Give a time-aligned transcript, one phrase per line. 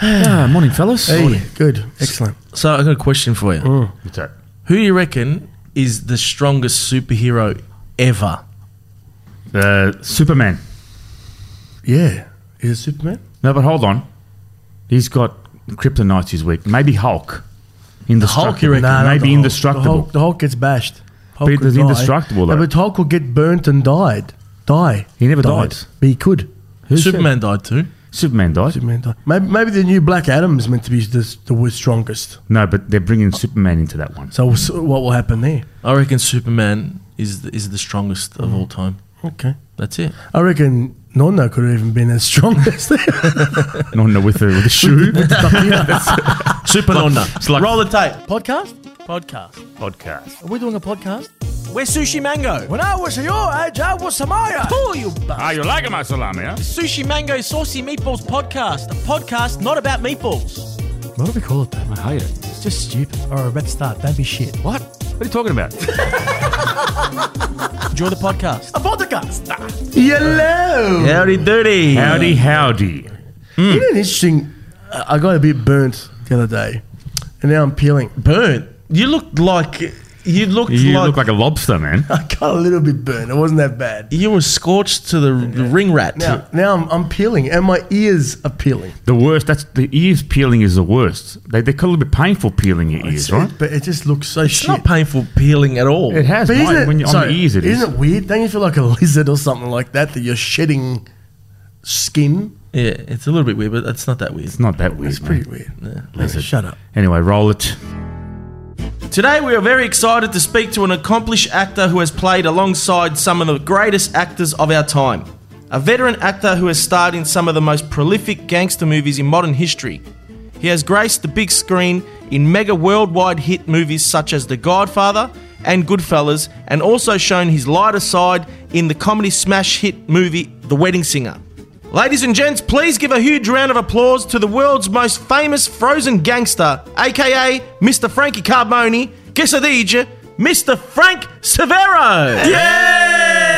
[0.00, 1.06] Ah, morning, fellas.
[1.08, 2.36] Hey, good, excellent.
[2.56, 3.60] So I got a question for you.
[4.02, 4.30] What's that?
[4.66, 7.60] Who do you reckon is the strongest superhero
[7.98, 8.44] ever?
[9.52, 10.58] Uh, Superman.
[11.84, 12.28] Yeah,
[12.60, 13.18] is it Superman?
[13.42, 14.06] No, but hold on.
[14.88, 15.34] He's got
[15.70, 16.66] kryptonite this week.
[16.66, 17.42] Maybe Hulk.
[18.08, 18.52] Indestructible.
[18.52, 18.82] Hulk, you reckon?
[18.82, 19.34] Nah, not Maybe the Hulk.
[19.36, 19.84] indestructible.
[19.84, 21.02] The Hulk, the Hulk gets bashed.
[21.34, 21.80] Hulk But could he's die.
[21.82, 22.60] indestructible, No, though.
[22.66, 24.32] but Hulk will get burnt and died.
[24.66, 25.06] Die.
[25.18, 25.70] He never died.
[25.70, 25.86] dies.
[26.00, 26.48] But he could.
[26.88, 27.86] Who said- Superman died too.
[28.10, 28.72] Superman died.
[28.74, 29.16] Superman died.
[29.26, 32.38] Maybe, maybe the new Black Adam is meant to be the, the strongest.
[32.48, 34.32] No, but they're bringing Superman into that one.
[34.32, 35.62] So we'll what will happen there?
[35.84, 38.96] I reckon Superman is the, is the strongest of all time.
[39.24, 39.54] Okay.
[39.76, 40.12] That's it.
[40.34, 43.92] I reckon Nono could have even been as strong as that.
[43.94, 45.12] No, no, with the, with the shoe
[46.66, 47.26] Super Nonna.
[47.48, 48.12] like- Roll the tape.
[48.26, 48.74] Podcast?
[49.06, 49.52] Podcast.
[49.76, 50.44] podcast.
[50.44, 51.28] Are we doing a podcast?
[51.72, 52.66] We're Sushi Mango.
[52.68, 54.66] When I was your age, I was Samaya.
[54.70, 56.54] Oh, you Ah, you like my salami, huh?
[56.56, 58.90] Sushi Mango Saucy Meatballs Podcast.
[58.90, 60.58] A podcast not about meatballs.
[61.18, 61.92] What do we call it then?
[61.92, 62.30] I hate it.
[62.46, 63.20] It's just stupid.
[63.30, 64.00] All right, let's start.
[64.00, 64.56] Don't be shit.
[64.58, 64.80] What?
[64.82, 65.74] What are you talking about?
[67.90, 68.70] Enjoy the podcast.
[68.74, 69.46] A podcast.
[69.94, 71.04] Hello.
[71.06, 71.94] Howdy doody.
[71.94, 73.08] howdy, howdy.
[73.56, 74.52] You know, interesting.
[74.90, 76.82] uh, I got a bit burnt the other day,
[77.42, 78.10] and now I'm peeling.
[78.16, 78.68] Burnt.
[78.90, 79.82] You look like
[80.28, 82.04] you looked You like, look like a lobster, man.
[82.10, 83.30] I got a little bit burnt.
[83.30, 84.12] It wasn't that bad.
[84.12, 86.16] you were scorched to the ring rat.
[86.18, 88.92] Now, now I'm, I'm peeling, and my ears are peeling.
[89.06, 89.46] The worst.
[89.46, 91.38] That's the ears peeling is the worst.
[91.50, 93.58] They they call it a bit painful peeling your ears, It's- right?
[93.58, 94.68] But it just looks so It's shit.
[94.68, 96.14] not painful peeling at all.
[96.14, 97.56] It has But mine, isn't it, when you're on sorry, the ears.
[97.56, 97.78] It is.
[97.80, 98.26] Isn't it weird?
[98.28, 101.08] Don't you feel like a lizard or something like that that you're shedding
[101.82, 102.54] skin?
[102.72, 104.46] Yeah, it's a little bit weird, but it's not that weird.
[104.46, 105.10] It's not that weird.
[105.10, 105.70] It's pretty man.
[105.82, 106.16] weird.
[106.16, 106.42] Lizard.
[106.44, 106.76] Shut up.
[106.94, 107.74] Anyway, roll it.
[109.10, 113.16] Today, we are very excited to speak to an accomplished actor who has played alongside
[113.16, 115.24] some of the greatest actors of our time.
[115.70, 119.24] A veteran actor who has starred in some of the most prolific gangster movies in
[119.24, 120.02] modern history.
[120.60, 125.30] He has graced the big screen in mega worldwide hit movies such as The Godfather
[125.64, 130.76] and Goodfellas, and also shown his lighter side in the comedy smash hit movie The
[130.76, 131.40] Wedding Singer.
[131.92, 135.66] Ladies and gents, please give a huge round of applause to the world's most famous
[135.66, 138.10] frozen gangster, aka Mr.
[138.10, 140.06] Frankie Carbone, Quesadilla,
[140.38, 140.78] Mr.
[140.78, 142.44] Frank Sivero!
[142.44, 143.54] Yay!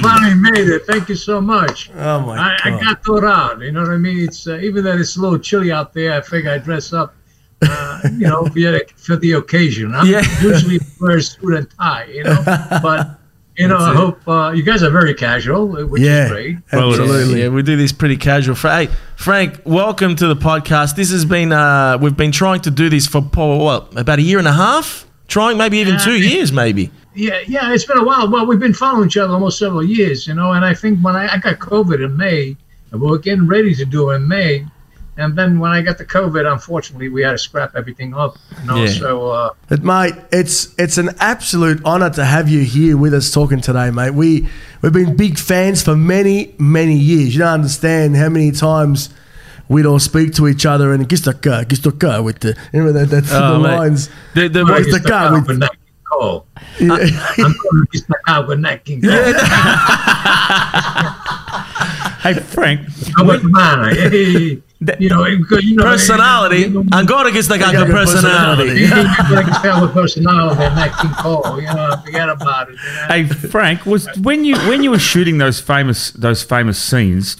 [0.00, 0.86] Finally made it.
[0.86, 1.90] Thank you so much.
[1.94, 2.80] Oh my I, I god.
[2.80, 3.60] got thought out.
[3.60, 4.18] You know what I mean?
[4.24, 6.14] It's uh, even though it's a little chilly out there.
[6.14, 7.14] I figure I dress up.
[7.62, 9.94] Uh, you know, for the, for the occasion.
[9.94, 10.22] I'm Yeah.
[10.42, 12.04] usually wear a suit and tie.
[12.04, 12.42] You know,
[12.82, 13.15] but
[13.56, 16.56] you know, I hope uh, you guys are very casual, which yeah, is great.
[16.72, 17.42] absolutely.
[17.42, 18.54] Yeah, we do this pretty casual.
[18.54, 20.96] Hey, Frank, welcome to the podcast.
[20.96, 24.22] This has been, uh, we've been trying to do this for, Paul, what, about a
[24.22, 25.06] year and a half?
[25.28, 26.00] Trying maybe even Yeah.
[26.00, 26.90] two years, maybe.
[27.14, 28.30] Yeah, yeah, it's been a while.
[28.30, 30.52] Well, we've been following each other almost several years, you know.
[30.52, 32.56] And I think when I, I got COVID in May,
[32.92, 34.66] and we were getting ready to do it in May,
[35.16, 38.66] and then when I got the COVID, unfortunately, we had to scrap everything up, you
[38.66, 38.76] know.
[38.84, 38.90] Yeah.
[38.90, 43.30] So uh, But mate, it's it's an absolute honour to have you here with us
[43.32, 44.10] talking today, mate.
[44.14, 44.48] We
[44.82, 47.34] we've been big fans for many many years.
[47.34, 49.08] You don't understand how many times
[49.68, 53.54] we'd all speak to each other and gistoka gistoka with the remember that that's Oh,
[53.54, 53.76] the mate.
[53.76, 54.08] lines.
[54.34, 55.08] The, the, What's the Mr.
[55.08, 55.68] guy with- Calvin
[56.12, 56.46] Cole.
[56.78, 56.92] Yeah.
[56.94, 58.14] I'm going to Mr.
[58.26, 58.64] Calvin
[62.22, 62.80] Hey, Frank.
[63.44, 64.62] man.
[64.84, 66.58] Hey, you know, because, you know, personality.
[66.58, 68.82] You know, Angora gets the got guy good personality.
[68.82, 71.60] you can tell with personality and Nat King Cole.
[71.60, 72.74] You know, forget about it.
[72.74, 73.06] You know?
[73.08, 73.86] Hey, Frank.
[73.86, 77.36] Was when you when you were shooting those famous those famous scenes.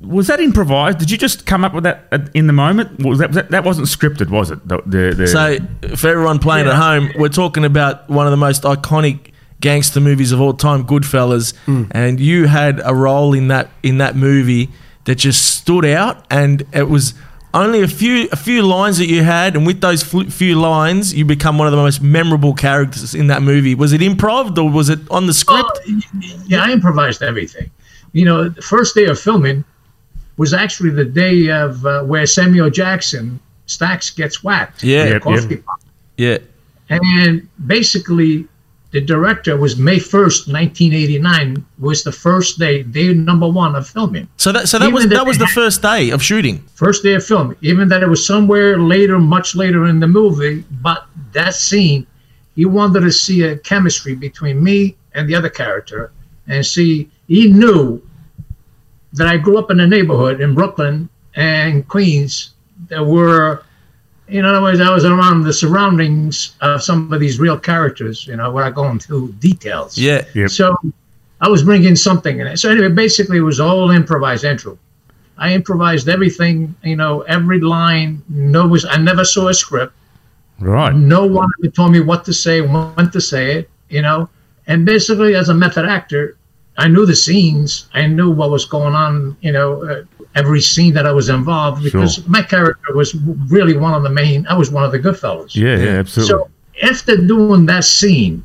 [0.00, 0.98] Was that improvised?
[0.98, 3.04] Did you just come up with that in the moment?
[3.04, 4.66] Was that, was that that wasn't scripted, was it?
[4.66, 5.58] The, the, the, So,
[5.96, 10.30] for everyone playing at home, we're talking about one of the most iconic gangster movies
[10.30, 11.84] of all time, Goodfellas, hmm.
[11.90, 14.70] and you had a role in that in that movie
[15.08, 17.14] that just stood out, and it was
[17.54, 21.14] only a few a few lines that you had, and with those fl- few lines,
[21.14, 23.74] you become one of the most memorable characters in that movie.
[23.74, 25.62] Was it improv or was it on the script?
[25.86, 27.70] Well, y- y- yeah, I improvised everything.
[28.12, 29.64] You know, the first day of filming
[30.36, 34.82] was actually the day of uh, where Samuel Jackson Stacks gets whacked.
[34.84, 35.00] Yeah.
[35.02, 35.64] in the Yep, coffee yep.
[35.64, 35.80] pot.
[36.18, 36.38] yeah,
[36.90, 38.46] And basically,
[38.90, 43.74] the director was May first, nineteen eighty nine, was the first day, day number one
[43.76, 44.26] of filming.
[44.36, 46.64] so that so that Even was the- that was the first day of shooting.
[46.74, 47.56] First day of filming.
[47.60, 52.06] even that it was somewhere later, much later in the movie, but that scene,
[52.56, 56.10] he wanted to see a chemistry between me and the other character,
[56.46, 58.00] and see he knew
[59.12, 62.50] that I grew up in a neighborhood in Brooklyn and Queens
[62.88, 63.62] that were,
[64.28, 68.36] in other words, I was around the surroundings of some of these real characters, you
[68.36, 69.96] know, without going into details.
[69.96, 70.50] Yeah, Yep.
[70.50, 70.76] So
[71.40, 72.58] I was bringing something in it.
[72.58, 74.78] So anyway, basically, it was all improvised intro.
[75.38, 76.74] I improvised everything.
[76.82, 78.22] You know, every line.
[78.28, 79.94] No, was I never saw a script.
[80.58, 80.94] Right.
[80.94, 83.70] No one ever told me what to say, when to say it.
[83.88, 84.28] You know,
[84.66, 86.36] and basically, as a method actor,
[86.76, 87.88] I knew the scenes.
[87.94, 89.36] I knew what was going on.
[89.40, 92.24] You know, uh, every scene that I was involved because Sure.
[92.36, 93.10] my character was
[93.56, 94.46] really one of the main.
[94.52, 95.52] I was one of the good fellas.
[95.64, 96.30] Yeah, yeah, absolutely.
[96.30, 96.36] So
[96.90, 98.36] after doing that scene,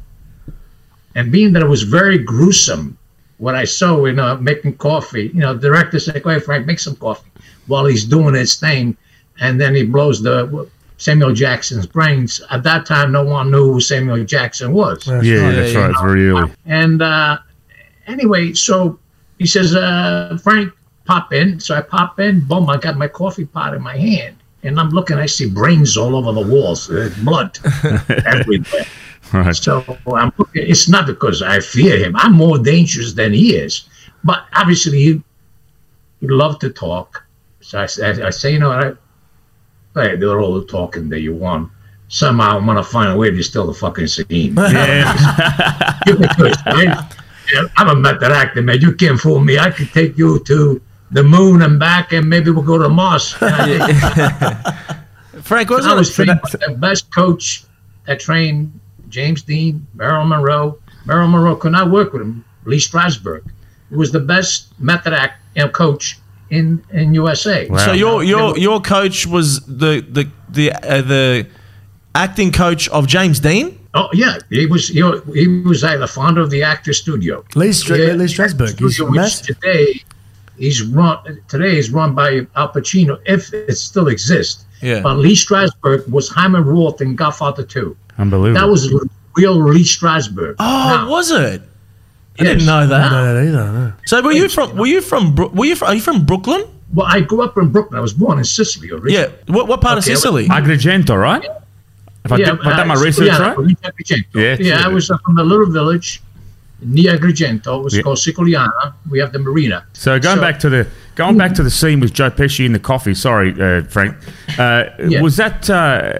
[1.15, 2.97] and being that it was very gruesome,
[3.37, 6.79] what I saw, you know, making coffee, you know, the director said, "Go Frank, make
[6.79, 7.29] some coffee,"
[7.67, 8.97] while he's doing his thing,
[9.39, 10.67] and then he blows the
[10.97, 12.41] Samuel Jackson's brains.
[12.49, 15.05] At that time, no one knew who Samuel Jackson was.
[15.05, 15.91] yeah, that's yeah, right.
[15.91, 16.51] It's very early.
[16.65, 17.37] And uh,
[18.07, 18.97] anyway, so
[19.37, 20.71] he says, uh, Frank,
[21.05, 21.59] pop in.
[21.59, 24.37] So I pop in, boom, I got my coffee pot in my hand.
[24.63, 27.57] And I'm looking, I see brains all over the walls, uh, blood
[28.25, 28.85] everywhere.
[29.33, 29.55] Right.
[29.55, 32.15] So I'm looking, it's not because I fear him.
[32.15, 33.89] I'm more dangerous than he is.
[34.23, 35.23] But obviously, he,
[36.21, 37.25] he loved to talk.
[37.59, 38.97] So I, I, I say, you know what?
[39.95, 41.69] I, hey, do all the talking that you want.
[42.07, 44.55] Somehow I'm going to find a way to steal the fucking scene.
[44.55, 45.99] Yeah.
[46.07, 46.91] You can do?
[47.53, 48.79] Yeah, I'm a method actor, man.
[48.79, 49.59] You can't fool me.
[49.59, 50.81] I could take you to
[51.13, 53.31] the moon and back, and maybe we'll go to Mars.
[55.41, 57.63] Frank, wasn't I was trained by the best coach
[58.05, 58.79] that trained
[59.09, 60.77] James Dean, Marilyn Monroe.
[61.05, 62.45] Marilyn Monroe could not work with him.
[62.65, 63.43] Lee Strasberg,
[63.89, 66.19] who was the best method act you know, coach
[66.49, 67.67] in in USA.
[67.67, 67.77] Wow.
[67.77, 71.47] So your your your coach was the the the uh, the
[72.15, 73.79] acting coach of James Dean.
[73.93, 77.43] Oh yeah, he was he, he was uh, the founder of the Actor Studio.
[77.53, 78.79] Lee, Stra- Yeah, Lee Strasberg.
[78.79, 79.59] He's Studio, which massive.
[79.59, 80.03] today
[80.63, 81.17] he's run
[81.47, 84.65] today is run by Al Pacino if it still exists.
[84.81, 85.01] Yeah.
[85.01, 87.95] But Lee Strasberg was Hyman Roth in Godfather 2.
[88.17, 88.59] Unbelievable.
[88.59, 88.81] That was
[89.35, 90.55] real Lee Strasberg.
[90.59, 90.63] Oh,
[90.95, 91.61] Now, was it?
[92.39, 92.47] I Yes.
[92.53, 93.11] didn't know that.
[93.11, 93.71] No, no, either.
[93.71, 93.93] No.
[94.07, 94.75] So were you from?
[94.75, 95.35] Were you from?
[95.35, 95.75] Were you?
[95.75, 96.63] From, are you from Brooklyn?
[96.95, 97.97] well, I grew up in Brooklyn.
[97.97, 99.13] I was born in Sicily originally.
[99.13, 99.53] Yeah.
[99.53, 100.47] What, what part Okay, of Sicily?
[100.47, 101.43] Agrigento, right?
[102.25, 103.55] If I, did, if I done my uh, research yeah, right?
[103.55, 104.85] Provincia Yeah, yeah.
[104.85, 106.22] I was uh, from a little village
[106.85, 107.79] near Agrigento.
[107.79, 108.01] It was Yeah.
[108.03, 108.93] called Siculiana.
[109.09, 109.83] We have the marina.
[109.93, 112.73] So going So- back to the going back to the scene with Joe Pesci in
[112.73, 113.13] the coffee.
[113.13, 114.15] Sorry, uh, Frank.
[114.57, 115.21] Uh, Yeah.
[115.21, 116.13] Was that uh,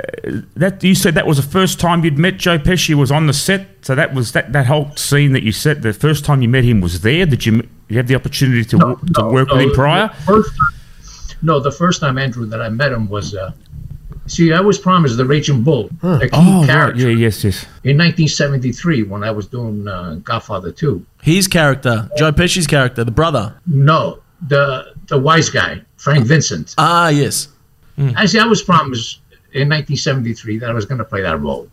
[0.55, 2.93] that you said that was the first time you'd met Joe Pesci?
[2.95, 3.67] Was on the set.
[3.81, 6.63] So that was that that whole scene that you said the first time you met
[6.63, 7.25] him was there.
[7.25, 10.07] Did you you have the opportunity to, w- to No, work with him prior?
[10.07, 10.51] the First
[11.41, 13.35] no, the first time, Andrew, that I met him was.
[14.27, 16.65] See, I was promised the Raging Bull, a key Oh, right.
[16.65, 17.63] character, Yeah, yes, yes.
[17.83, 21.05] in 1973 when I was doing uh, Godfather 2.
[21.21, 23.55] His character, Joe Pesci's character, the brother.
[23.67, 26.73] No, the the wise guy, Frank Vincent.
[26.77, 27.49] Ah, yes.
[28.15, 28.39] I see.
[28.39, 29.19] I was promised
[29.53, 31.67] in 1973 that I was going to play that role.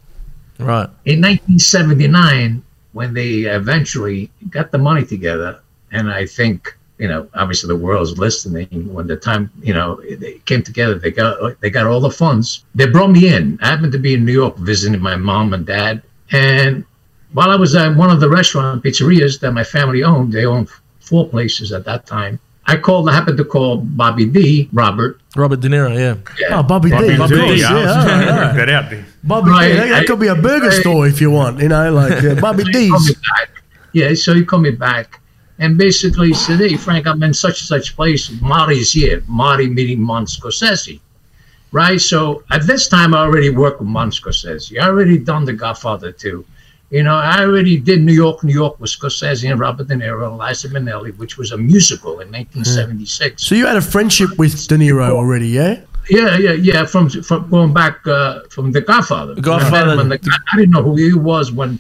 [0.59, 0.89] Right.
[1.07, 2.63] In 1979,
[2.93, 5.61] when they eventually got the money together,
[5.93, 8.69] and I think you know, obviously the world's listening.
[8.95, 9.89] When the time you know
[10.23, 12.65] they came together, they got they got all the funds.
[12.75, 13.59] They brought me in.
[13.63, 16.85] I happened to be in New York visiting my mom and dad, and
[17.33, 20.69] while I was at one of the restaurant pizzerias that my family owned, they owned
[21.01, 22.39] four places at that time.
[22.67, 23.09] I called.
[23.09, 24.69] I happened to call Bobby D.
[24.73, 25.19] Robert.
[25.37, 26.17] Robert De Niro, yeah.
[26.39, 26.59] Yeah.
[26.59, 27.23] Oh, Bobby, Bobby D.
[27.23, 28.05] Of D, course, yeah, I was yeah.
[28.05, 28.47] trying to right.
[28.47, 29.07] work that out there.
[29.25, 29.75] Bobby Right, D.
[29.79, 31.61] That, that I- could be a burger I- store if you want.
[31.61, 33.17] You know, like uh, Bobby So D's.
[33.93, 35.20] Yeah, so he called me back
[35.61, 38.31] and basically said, Hey, Frank, I'm in such and such place.
[38.41, 39.23] Marty's here.
[39.29, 40.99] Marty meeting Mon Scorsese.
[41.71, 42.01] Right?
[42.01, 44.81] So at this time, I already worked with Mon Scorsese.
[44.81, 46.45] I already done The Godfather 2.
[46.91, 50.27] You know, I already did New York, New York with Scorsese and Robert De Niro
[50.29, 53.45] and Liza Minnelli, which was a musical in 1976.
[53.45, 55.83] So you had a friendship with De Niro already, yeah?
[56.09, 56.87] Yeah, yeah, yeah.
[56.87, 59.35] From from going back uh, from The Godfather.
[59.37, 59.97] Godfather.
[59.99, 61.79] When the- I didn't know who he was when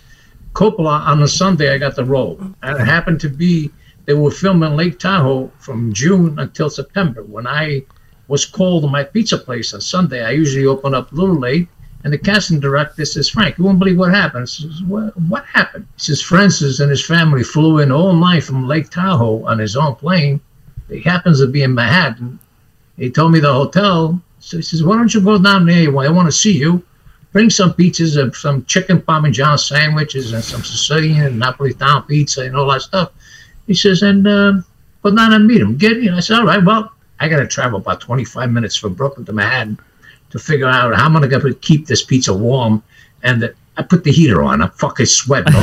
[0.60, 3.70] Coppola on a Sunday I got the role, and it happened to be
[4.04, 7.22] they were filming Lake Tahoe from June until September.
[7.22, 7.82] When I
[8.28, 11.66] was called to my pizza place on Sunday, I usually open up a little late,
[12.04, 15.18] and the casting director says, "Frank, you won't believe what happened." I says, "What?
[15.32, 19.42] What happened?" He says, "Francis and his family flew in all night from Lake Tahoe
[19.46, 20.42] on his own plane.
[20.90, 22.38] He happens to be in Manhattan."
[22.98, 24.20] He told me the hotel.
[24.40, 25.88] So he says, "Why don't you go down there?
[25.88, 26.82] I want to see you.
[27.32, 32.56] Bring some pizzas and some chicken parmesan sandwiches and some Sicilian and Napolitan pizza and
[32.56, 33.12] all that stuff."
[33.66, 34.64] He says, "And um,
[35.02, 35.76] go down and meet him.
[35.76, 36.64] Get you." I said, "All right.
[36.64, 39.78] Well, I got to travel about 25 minutes from Brooklyn to Manhattan
[40.30, 42.82] to figure out how I'm going to keep this pizza warm."
[43.22, 44.62] And the, I put the heater on.
[44.62, 45.54] I'm fucking sweating.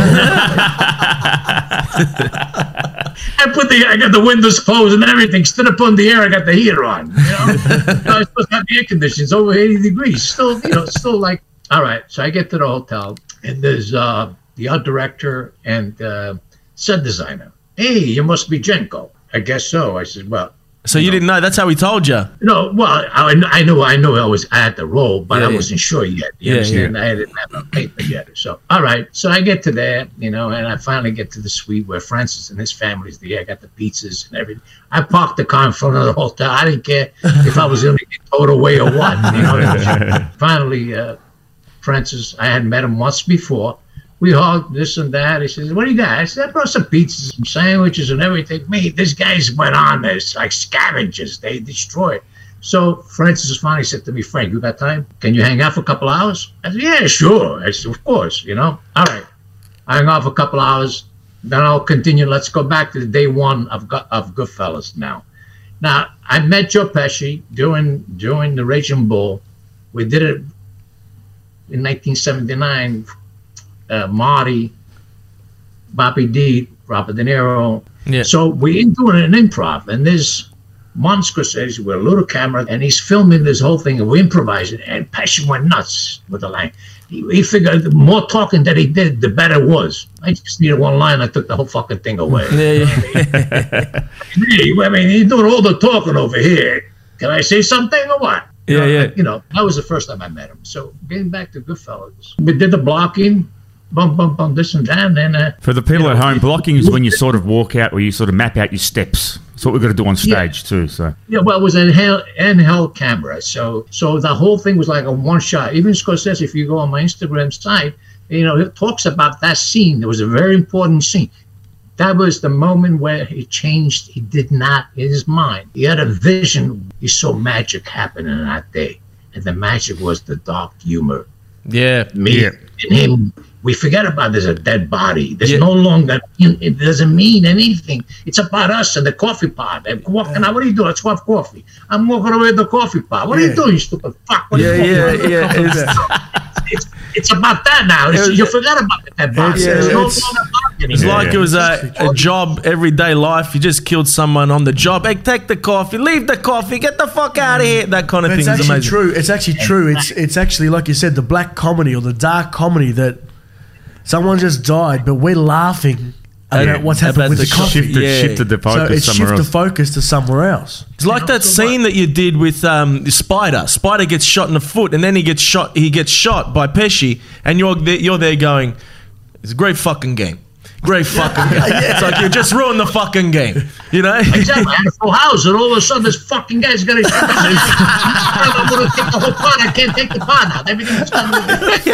[3.40, 5.46] I put the I got the windows closed and everything.
[5.46, 6.22] Stood up on the air.
[6.22, 7.08] I got the heater on.
[7.08, 7.22] You know,
[8.06, 10.24] I was supposed to have the air conditions over 80 degrees.
[10.24, 12.04] Still, you know, still like all right.
[12.08, 16.36] So I get to the hotel and there's uh, the art director and uh,
[16.76, 17.52] set designer.
[17.76, 19.10] Hey, you must be Genco.
[19.34, 19.98] I guess so.
[19.98, 20.54] I said, well,
[20.86, 21.42] So you didn't know?
[21.42, 22.24] That's how he told you.
[22.42, 25.50] No, well, I, I knew, I knew I was at the role, but Yeah, I
[25.50, 25.56] yeah.
[25.58, 26.32] wasn't sure yet.
[26.40, 26.98] You Yeah, understand?
[26.98, 28.30] I didn't have a paper yet.
[28.36, 29.06] So, all right.
[29.12, 32.00] So I get to there, you know, and I finally get to the suite where
[32.00, 33.42] Francis and his family's there.
[33.42, 34.64] I got the pizzas and everything.
[34.92, 36.50] I parked the car in front of the hotel.
[36.50, 39.18] I didn't care if I was going to get towed away or what.
[39.36, 40.28] You know.
[40.40, 41.18] finally, uh,
[41.88, 43.78] Francis, I had met him once before.
[44.20, 45.42] We hugged this and that.
[45.42, 48.22] He says, "What do you got?" I said, "I brought some pizzas, some sandwiches, and
[48.22, 51.38] everything." Me, these guys went on this like scavengers.
[51.38, 52.20] They destroyed.
[52.60, 52.80] So
[53.16, 55.06] Francis finally said to me, "Frank, you got time?
[55.22, 58.04] Can you hang out for a couple hours?" I said, "Yeah, sure." I said, "Of
[58.04, 58.72] course." You know.
[58.98, 59.28] All right.
[59.88, 61.06] I hung out for a couple hours.
[61.46, 62.26] Then I'll continue.
[62.26, 65.24] Let's go back to the day one of of Goodfellas now.
[65.80, 69.42] Now I met Joe Pesci during during the Raging Bull.
[69.94, 70.42] We did it
[71.70, 73.06] in 1979.
[73.90, 74.74] Uh, Marty,
[75.94, 77.84] Bobby D, Robert De Niro.
[78.06, 78.24] Yeah.
[78.24, 80.50] So we ain't doing an improv, and there's
[80.96, 84.82] Mon Scorsese with a little camera, and he's filming this whole thing, and we're improvising,
[84.82, 86.72] and Pesci went nuts with the line.
[87.08, 90.08] He, he figured the more talking that he did, the better it was.
[90.24, 92.48] I just needed one line, I took the whole fucking thing away.
[92.52, 94.08] Yeah, yeah.
[94.86, 96.92] I mean, he's doing all the talking over here.
[97.20, 98.46] Can I say something or what?
[98.68, 99.12] Yeah, know, yeah.
[99.16, 100.60] You know, that was the first time I met him.
[100.64, 103.50] So getting back to Goodfellas, we did the blocking,
[103.92, 106.40] bum, bum, bum, this and that, and then uh, For the people at know, home,
[106.40, 108.80] blocking is when you sort of walk out or you sort of map out your
[108.80, 109.40] steps.
[109.52, 110.88] That's what we've got to do on stage too.
[110.88, 114.88] So Yeah, well, it was an handheld, handheld camera, so so the whole thing was
[114.88, 115.74] like a one shot.
[115.74, 117.96] Even Scorsese, if you go on my Instagram site,
[118.30, 120.04] you know, it talks about that scene.
[120.04, 121.32] It was a very important scene.
[121.98, 124.08] That was the moment where he changed.
[124.10, 125.70] He did not in his mind.
[125.74, 126.90] He had a vision.
[127.02, 129.00] He saw magic happening that day,
[129.34, 131.26] and the magic was the dark humor.
[131.70, 132.08] yeah.
[132.14, 132.52] Me Yeah.
[132.90, 133.34] and him.
[133.64, 135.34] We forget about there's a dead body.
[135.34, 135.58] There's Yeah.
[135.70, 136.20] no longer.
[136.40, 138.06] It doesn't mean anything.
[138.28, 139.86] It's about us and the coffee pot.
[139.90, 140.54] I'm walking out.
[140.54, 140.88] What are you doing?
[140.88, 141.66] Let's have coffee.
[141.90, 143.28] I'm walking away with the coffee pot.
[143.28, 144.46] What are you doing, you stupid fuck?
[144.50, 145.32] What are Yeah, you yeah, doing?
[145.32, 146.24] yeah.
[146.72, 146.86] It's, It's,
[147.16, 148.12] it's about that now.
[148.12, 149.62] It's, you forgot about the dead body.
[150.80, 151.70] It's- There's no it's- longer body it's anymore.
[151.74, 153.54] like it was a, a job, everyday life.
[153.56, 155.06] You just killed someone on the job.
[155.06, 157.86] Hey, take the coffee, leave the coffee, get the fuck out of here.
[157.88, 158.90] That kind of It's thing is amazing.
[158.90, 159.12] true.
[159.12, 159.88] It's actually true.
[159.96, 163.18] It's it's actually like you said, the black comedy or the dark comedy that
[164.04, 166.14] someone just died, but we're laughing
[166.50, 166.78] about Yeah.
[166.78, 167.82] what's happened About with the the coffee.
[167.82, 168.22] shifted, Yeah.
[168.22, 169.48] shifted the So focus it's somewhere shift else.
[169.48, 170.86] the focus to somewhere else.
[170.94, 173.66] It's like that so scene that you did with um, Spider.
[173.68, 175.76] Spider gets shot in the foot, and then he gets shot.
[175.76, 178.76] He gets shot by Pesci, and you're there, you're there going,
[179.44, 180.40] "It's a great fucking game,
[180.82, 184.18] great fucking game." It's like you just ruined the fucking game, you know?
[184.20, 184.66] Exactly.
[184.68, 187.56] I had full house, and all of a sudden, this fucking guy's gonna shoot me.
[187.90, 189.60] I'm gonna take the whole pot.
[189.62, 190.70] I can't take the pot out.
[190.70, 191.32] Everything's done.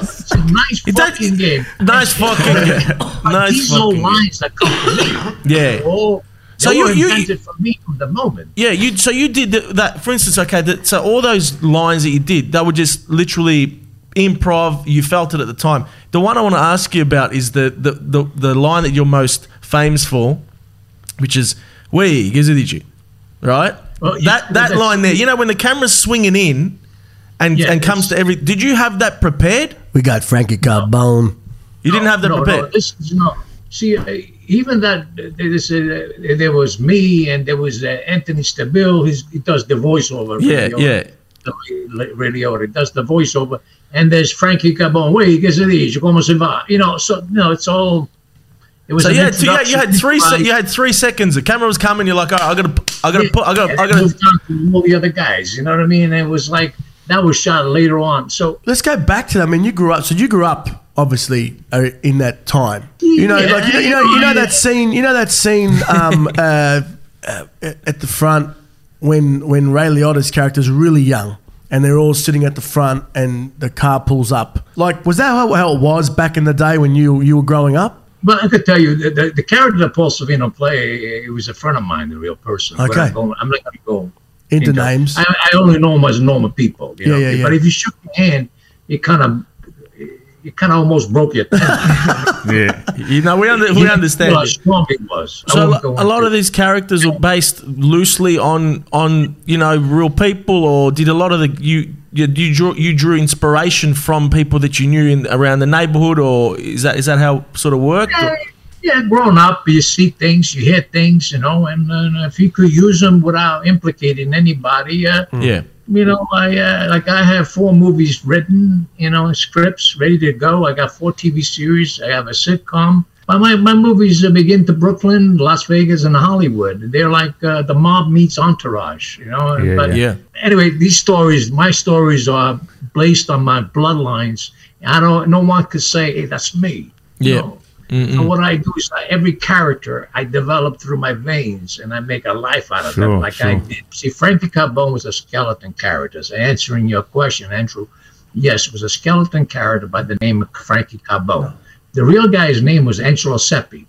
[0.00, 1.66] It's a nice It does- fucking game.
[1.80, 4.12] nice fucking game, But nice these are all fucking game.
[4.12, 5.54] lines that come from me.
[5.54, 5.80] Yeah.
[5.84, 6.22] Oh,
[6.58, 8.50] So they you- were you- invented for me from the moment.
[8.56, 8.96] Yeah, you.
[8.96, 10.38] So you did th- that, for instance.
[10.38, 13.78] Okay, that, so all those lines that you did, they were just literally
[14.16, 14.86] improv.
[14.86, 15.86] You felt it at the time.
[16.10, 18.90] The one I want to ask you about is the the, the, the line that
[18.90, 20.40] you're most famous for,
[21.18, 21.54] which is
[21.92, 22.80] "We you
[23.40, 23.74] right?
[24.00, 25.14] Well, you- that that line there.
[25.14, 26.78] You know when the camera's swinging in,
[27.38, 28.36] and Yeah, and comes to every.
[28.36, 29.76] Did you have that prepared?
[29.92, 31.36] We got Frankie Carbone.
[31.82, 32.62] You didn't have that no, prepared.
[32.62, 33.38] No, this is not.
[33.70, 34.04] See, uh,
[34.48, 35.06] even that
[35.36, 39.06] this, uh, there was me and there was uh, Anthony Stabile.
[39.06, 40.40] He's, he does the voiceover.
[40.40, 41.10] Yeah, radio, yeah.
[41.46, 42.58] The radio.
[42.60, 43.60] He does the voiceover.
[43.92, 45.12] And there's Frankie Carbone.
[45.12, 45.98] Wait, che si dice?
[46.00, 46.64] Come si va?
[46.68, 48.08] You know, so no, it's all.
[48.88, 50.20] It was So you had, so you had, you three.
[50.20, 51.34] Se- you had three seconds.
[51.34, 52.06] The camera was coming.
[52.06, 54.02] You're like, all right, I gotta, I gotta put, I gotta, I gotta.
[54.02, 55.56] moved on to all the other guys.
[55.56, 56.12] You know what I mean?
[56.12, 56.74] It was like
[57.08, 58.30] that was shot later on.
[58.30, 59.48] So Let's go back to that.
[59.48, 60.04] I mean, you grew up.
[60.04, 62.88] So you grew up, obviously, uh, in that time.
[63.00, 64.92] You know, Yeah, like you know, you know, you know that scene.
[64.92, 66.82] You know that scene um, uh,
[67.26, 68.56] uh, at the front
[69.00, 71.38] when when Ray Liotta's character is really young.
[71.68, 74.68] And they're all sitting at the front, and the car pulls up.
[74.76, 77.42] Like, was that how, how it was back in the day when you you were
[77.42, 78.06] growing up?
[78.22, 81.48] Well, I could tell you the, the, the character that Paul Sorvino played, he was
[81.48, 82.80] a friend of mine, the real person.
[82.80, 83.00] Okay.
[83.00, 84.12] I'm, going, I'm not going to go
[84.50, 85.16] Into names.
[85.16, 86.94] I, I only know him as normal people.
[86.98, 87.18] You know?
[87.18, 88.48] Yeah, yeah, But if you shook your hand,
[88.88, 89.44] it kind of,
[90.46, 91.68] you kind of almost broke your tendon.
[92.46, 92.80] Yeah.
[92.96, 94.32] You know, we under, we You know understand.
[94.36, 95.42] how strong it was.
[95.48, 98.84] So a, won't go lo- a lot into of these characters were based loosely on
[98.92, 102.74] on you know real people, or did a lot of the you you, you drew
[102.76, 106.96] you drew inspiration from people that you knew in around the neighborhood, or is that
[106.96, 108.12] is that how it sort of worked?
[108.12, 108.36] Yeah,
[108.86, 112.50] yeah, growing up, you see things, you hear things, you know, and uh, if you
[112.50, 117.48] could use them without implicating anybody, uh, Yeah, you know, I uh, like I have
[117.48, 120.66] four movies written, you know, scripts ready to go.
[120.66, 122.00] I got four TV series.
[122.00, 123.04] I have a sitcom.
[123.26, 126.92] But my, my movies uh, begin to Brooklyn, Las Vegas, and Hollywood.
[126.92, 129.56] They're like uh, the mob meets Entourage, you know.
[129.56, 130.14] Yeah, but yeah.
[130.40, 132.60] anyway, these stories, my stories are
[132.94, 134.52] based on my bloodlines.
[134.86, 135.28] I don't.
[135.28, 137.50] No one could say, "Hey, that's me." Yeah.
[137.90, 138.06] No.
[138.14, 142.00] So what I do is I, every character I develop through my veins, and I
[142.00, 143.84] make a life out of Sure, them, like I did.
[143.90, 146.22] See, Frankie Carbone was a skeleton character.
[146.22, 147.86] So answering your question, Andrew,
[148.34, 151.54] yes, it was a skeleton character by the name of Frankie Carbone.
[151.92, 153.86] The real guy's name was Angelo Sepe.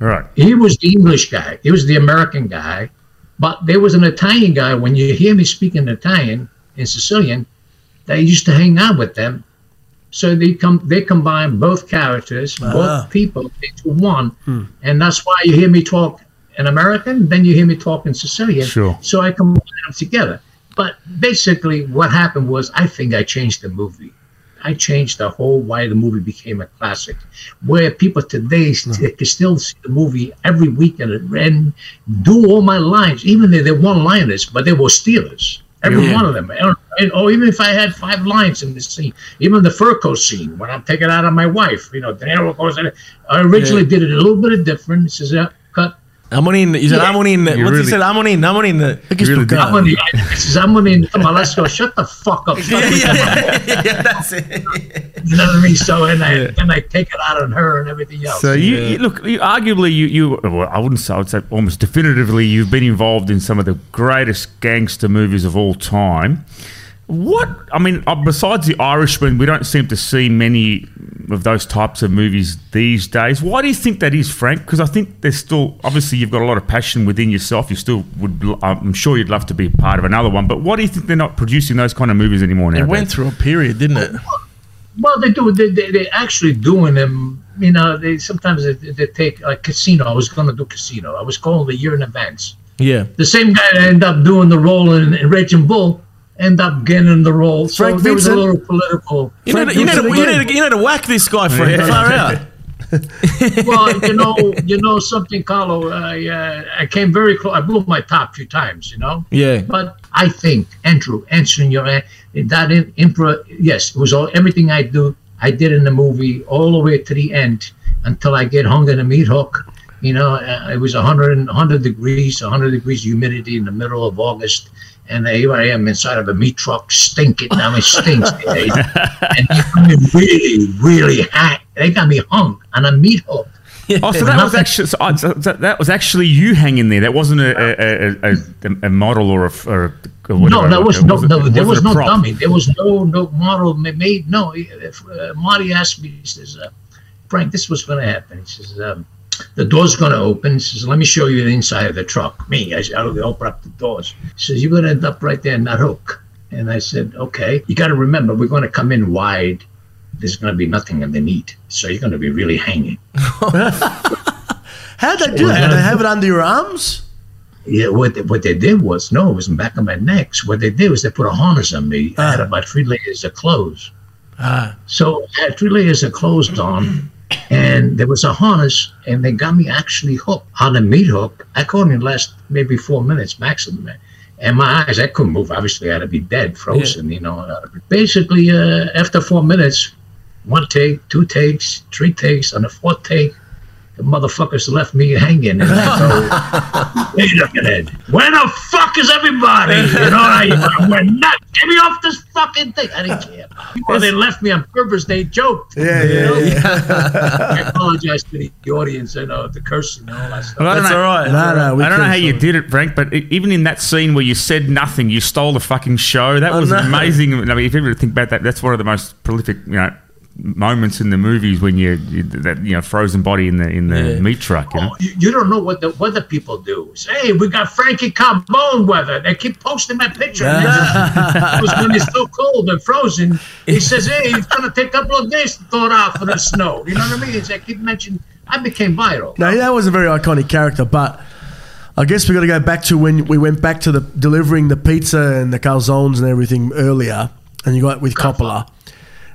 [0.00, 0.24] Right.
[0.36, 1.58] He was the English guy.
[1.62, 2.90] He was the American guy.
[3.38, 4.74] But there was an Italian guy.
[4.74, 7.46] When you hear me speaking Italian in Sicilian,
[8.06, 9.44] they used to hang out with them.
[10.10, 12.72] So they come, they combine both characters, Ah.
[12.72, 14.32] both people into one,
[14.82, 16.20] and that's why you hear me talk
[16.58, 18.66] in American, then you hear me talk in Sicilian.
[18.66, 18.98] Sure.
[19.00, 20.40] So I combine them together.
[20.76, 24.12] But basically, what happened was, I think I changed the movie.
[24.64, 27.16] I changed the whole why the movie became a classic,
[27.66, 31.72] where people today st- can still see the movie every weekend and
[32.22, 35.62] do all my lines, even though they're one-liners, but they were stealers.
[35.84, 36.14] Every Yeah.
[36.14, 36.50] one of them.
[36.98, 40.16] And- or even if I had five lines in the scene, even the fur coat
[40.18, 42.90] scene when I'm taking out on my wife, you know, De Niro goes in.
[43.30, 45.02] I originally did it a little bit different.
[45.04, 45.96] He says, yeah, cut.
[46.30, 47.10] Harmonin, you said Yeah.
[47.10, 47.46] harmonin.
[47.46, 48.00] What's You he really- said?
[48.02, 49.00] Harmonin, harmonin.
[49.10, 49.54] I guess really we'll did.
[49.54, 49.60] go.
[49.62, 51.66] I'm gonna, I says, I'm gonna, come on, let's go.
[51.66, 52.58] Shut the fuck up.
[52.68, 54.44] Yeah, yeah, yeah, yeah, that's it.
[55.24, 55.74] You know what I mean?
[55.74, 58.42] So, and I, then I take it out on her and everything else.
[58.42, 61.40] So you, you look, you, arguably, you, you, well, I wouldn't say, I would say
[61.48, 66.44] almost definitively, you've been involved in some of the greatest gangster movies of all time.
[67.08, 70.84] What, I mean, uh, besides The Irishman, we don't seem to see many
[71.30, 73.42] of those types of movies these days.
[73.42, 74.60] Why do you think that is, Frank?
[74.60, 77.70] Because I think there's still, obviously, you've got a lot of passion within yourself.
[77.70, 80.46] You still would, I'm sure you'd love to be part of another one.
[80.46, 82.82] But why do you think they're not producing those kind of movies anymore now?
[82.82, 84.12] It went through a period, didn't it?
[85.00, 85.50] Well, they do.
[85.50, 87.42] They, they, they're actually doing them.
[87.58, 90.04] You know, they sometimes they, they take like casino.
[90.04, 91.14] I was going to do casino.
[91.14, 92.56] I was called a year in advance.
[92.78, 93.06] Yeah.
[93.16, 96.02] The same guy that ended up doing the role in, in Raging Bull
[96.38, 97.68] ended up getting the role.
[97.68, 99.32] So Frank there was a little political.
[99.44, 100.46] You know, Frank you, know, Vincent you, again.
[100.46, 101.80] know, you know to whack this guy, Frank.
[101.82, 102.40] Far out.
[103.66, 105.90] well, you know, you know something, Carlo.
[105.90, 107.54] I uh, I came very close.
[107.54, 108.90] I blew my top a few times.
[108.90, 109.24] You know.
[109.30, 109.60] Yeah.
[109.62, 112.00] But I think, Andrew, answering your uh,
[112.34, 115.14] that in, impro, yes, it was all everything I do.
[115.40, 117.70] I did in the movie all the way to the end
[118.04, 119.64] until I get hung in a meat hook.
[120.00, 124.06] You know, uh, it was 100, and- 100 degrees, 100 degrees humidity in the middle
[124.06, 124.70] of August.
[125.10, 127.48] And uh, here I am inside of a meat truck, stinking.
[127.52, 128.30] I mean, stinks.
[128.30, 128.68] eh?
[129.36, 131.62] and they got me really, really hot.
[131.74, 133.48] They got me hung on a meat hook.
[134.02, 137.00] Oh, so that was actually so, uh, so that that was actually you hanging there.
[137.00, 139.88] That wasn't a a, a, a, a model or a, f- or a
[140.30, 140.68] or No, whatever.
[140.68, 142.06] that was It no, wasn't- no it there was wasn't no prop.
[142.08, 142.32] dummy.
[142.32, 144.28] There was no no model made.
[144.28, 146.68] No, if, uh, Marty asked me, he says, uh,
[147.28, 148.40] Frank, this was going to happen.
[148.40, 149.06] He says, um,
[149.54, 150.54] the door's going to open.
[150.54, 152.48] He says, let me show you the inside of the truck.
[152.48, 154.14] Me, I, I open up the doors.
[154.36, 156.22] He says, you're going to end up right there in that hook.
[156.50, 157.62] And I said, okay.
[157.66, 159.64] You got to remember, we're going to come in wide.
[160.14, 162.98] There's going to be nothing underneath, so you're going to be really hanging.
[163.14, 163.52] How'd
[165.20, 165.60] they do that?
[165.60, 167.02] Did they have it under your arms?
[167.66, 169.96] Yeah, what they, what they did was no, it was in the back of my
[169.96, 170.34] neck.
[170.34, 172.14] So what they did was they put a harness on me.
[172.16, 172.44] I had ah.
[172.44, 173.92] about three layers of clothes.
[174.38, 174.74] Ah.
[174.86, 177.10] So I had three layers of clothes on,
[177.50, 181.46] and there was a harness, and they got me actually hooked on a meat hook.
[181.54, 183.90] I could only last maybe four minutes maximum.
[184.40, 185.50] And my eyes, I couldn't move.
[185.50, 187.10] Obviously, I had to be dead, frozen.
[187.10, 187.64] You know.
[187.88, 189.92] Basically, uh, after four minutes,
[190.44, 192.52] one take, two takes, three takes.
[192.54, 193.34] On the fourth take,
[193.98, 195.60] the motherfuckers left me hanging.
[195.60, 197.90] And I go, wait a minute.
[198.10, 199.74] Where the fuck is everybody?
[199.74, 201.36] You know, I, we're not.
[201.52, 202.88] Get me off this fucking thing.
[202.94, 203.48] I didn't care.
[203.88, 205.04] Well, they left me on purpose.
[205.04, 205.76] They joked.
[205.76, 206.38] Yeah, you yeah, know?
[206.38, 206.62] yeah.
[207.64, 210.60] I apologize to the, the audience, you know, the cursing and all that stuff.
[210.60, 211.02] Well, That's know.
[211.02, 211.32] all right.
[211.32, 213.64] No, no, we I don't know couldn't how you did it, Frank, but even in
[213.64, 216.38] that scene where you said nothing, you stole the fucking show.
[216.38, 216.78] That oh, was no.
[216.78, 217.34] amazing.
[217.34, 219.72] I mean, if you ever think about that, that's one of the most prolific, you
[219.72, 219.92] know,
[220.38, 223.88] moments in the movies when you, you that you know frozen body in the in
[223.88, 224.20] the Yeah.
[224.20, 224.72] meat truck.
[224.72, 224.90] You oh, know?
[224.92, 226.92] Oh, you, you don't know what the weather people do.
[226.94, 229.20] Say, hey, we got Frankie Carbone weather.
[229.20, 230.44] They keep posting my picture.
[230.46, 233.38] it was when it's so cold and frozen.
[233.66, 236.18] He says, hey, it's going to take a couple of days to thaw it out
[236.18, 236.84] for the snow.
[236.86, 237.34] You know what I mean?
[237.34, 239.36] It's, I keep mentioning, I became viral.
[239.38, 241.20] Now that was a very iconic character, but
[241.96, 244.68] I guess we got to go back to when we went back to the delivering
[244.68, 247.30] the pizza and the calzones and everything earlier,
[247.64, 248.68] and you got with Coppola.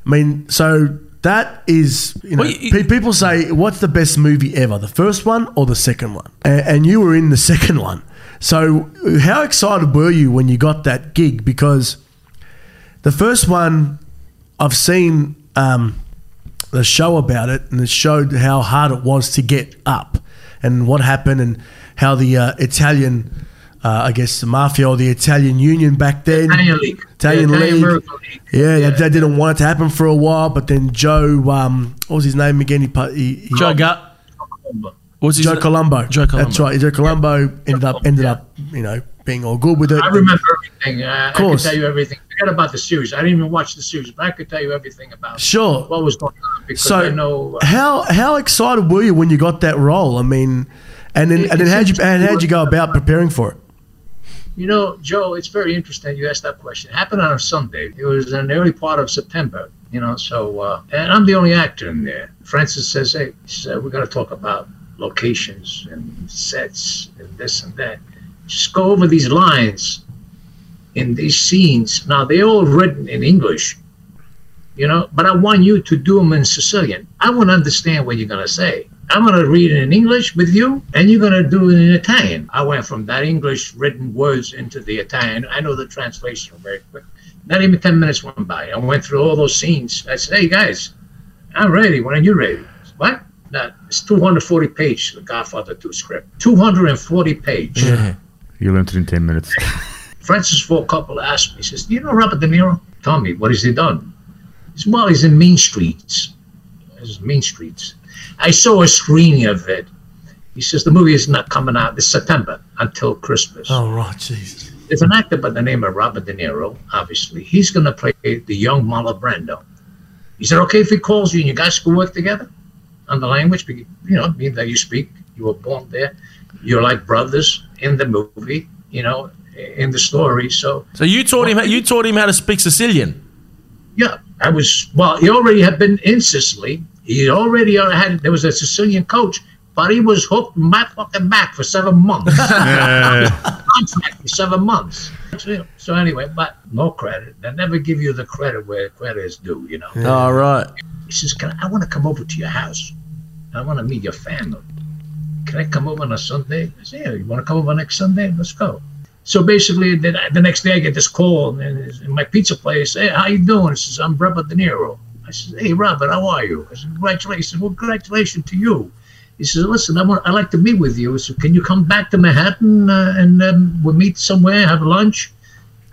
[0.05, 4.17] I mean, so that is you know, Well, you- pe- people say what's the best
[4.17, 7.37] movie ever, the first one or the second one, and, and you were in the
[7.51, 8.01] second one.
[8.39, 8.89] So
[9.21, 11.45] how excited were you when you got that gig?
[11.45, 11.97] Because
[13.03, 13.99] the first one
[14.59, 15.35] I've seen.
[15.55, 15.99] Um,
[16.71, 20.17] the show about it, and it showed how hard it was to get up,
[20.63, 21.59] and what happened, and
[21.97, 23.45] how the uh, Italian,
[23.83, 27.01] uh, I guess, the mafia or the Italian Union back then, Italian League.
[27.15, 27.83] Italian The League.
[27.83, 28.03] League.
[28.53, 31.95] Yeah, They, they didn't want it to happen for a while, but then Joe, um,
[32.07, 32.81] what was his name again?
[32.81, 34.17] He, he, he Joe Gut.
[35.19, 35.61] What's his Joe name?
[35.61, 36.07] Colombo.
[36.07, 36.45] Joe Colombo.
[36.49, 36.79] That's right.
[36.79, 37.35] Joe Colombo
[37.67, 40.01] ended up ended up, you know, being all good with it.
[40.03, 41.03] I remember everything.
[41.03, 42.19] Uh, I can tell you everything.
[42.31, 43.13] Forget about the series.
[43.13, 45.83] I didn't even watch the series, but I could tell you everything about Sure.
[45.85, 47.57] what was going on because So I know.
[47.61, 50.17] Uh, how how excited were you when you got that role?
[50.17, 50.65] I mean,
[51.15, 53.57] and then and then how'd you and how'd you go about preparing for it?
[54.55, 56.91] You know, Joe, it's very interesting you asked that question.
[56.91, 57.91] It happened on a Sunday.
[57.97, 61.33] It was in the early part of September, you know, so, uh, and I'm the
[61.33, 62.31] only actor in there.
[62.43, 67.63] Francis says, hey, he said, we're going to talk about locations and sets and this
[67.63, 67.97] and that.
[68.45, 70.05] Just go over these lines
[70.93, 72.07] in these scenes.
[72.07, 73.77] Now, they're all written in English,
[74.75, 77.07] you know, but I want you to do them in Sicilian.
[77.19, 78.87] I want to understand what you're going to say.
[79.13, 81.75] I'm going to read it in English with you, and you're going to do it
[81.75, 82.49] in Italian.
[82.51, 85.45] I went from that English written words into the Italian.
[85.51, 87.03] I know the translation very quick.
[87.45, 88.71] Not even 10 minutes went by.
[88.71, 90.07] I went through all those scenes.
[90.07, 90.95] I said, hey, guys,
[91.53, 92.01] I'm ready.
[92.01, 92.65] When are you ready?
[92.97, 93.21] What?
[93.51, 96.39] No, it's 240 page, the Godfather 2 script.
[96.41, 97.83] 240 page.
[98.59, 99.53] You learned it in 10 minutes.
[100.21, 102.79] Francis Ford Coppola asked me, he says, Do you know Robert De Niro?
[103.03, 104.13] Tell me, what has he done?
[104.73, 106.33] He said, Well, he's in Mean Streets.
[107.21, 107.95] Mean Streets.
[108.39, 109.87] I saw a screening of it.
[110.55, 113.67] He says, The movie is not coming out this September until Christmas.
[113.69, 114.71] Oh right, Jesus.
[114.87, 117.43] There's an actor by the name of Robert De Niro, obviously.
[117.43, 119.63] He's going to play the young Marlon Brando.
[120.37, 122.49] He said, Okay, if he calls you and you guys can work together
[123.07, 126.15] on the language, because, you know, being that you speak, you were born there,
[126.61, 130.49] you're like brothers in the movie, you know, in the story.
[130.49, 131.59] So, So you taught him.
[131.67, 133.19] You taught him how to speak Sicilian.
[133.95, 136.83] yeah, I was, well, he already had been in Sicily.
[137.03, 139.39] He already uh, had, there was a Sicilian coach,
[139.75, 142.35] but he was hooked my fucking back for seven months.
[142.37, 145.11] Contract for seven months.
[145.37, 147.41] So, so anyway, but no credit.
[147.41, 149.89] They never give you the credit where credit is due, you know.
[150.05, 150.67] All right.
[151.07, 152.93] He says, Can I, I want to come over to your house.
[153.53, 154.61] I want to meet your family.
[155.45, 156.71] Can I come over on a Sunday?
[156.79, 158.31] I say, Yeah, you want to come over next Sunday?
[158.37, 158.81] Let's go.
[159.23, 162.93] So basically, the, the next day I get this call in, in my pizza place.
[162.93, 163.69] Hey, how you doing?
[163.69, 164.99] He says, I'm Robert De Niro.
[165.27, 166.67] I said, Hey, Robert, how are you?
[166.71, 167.45] I said, Congratulations.
[167.45, 168.91] He said, Well, congratulations to you.
[169.37, 171.17] He says, Listen, I want, I'd like to meet with you.
[171.17, 175.31] So can you come back to Manhattan uh, and um, we'll meet somewhere, have lunch?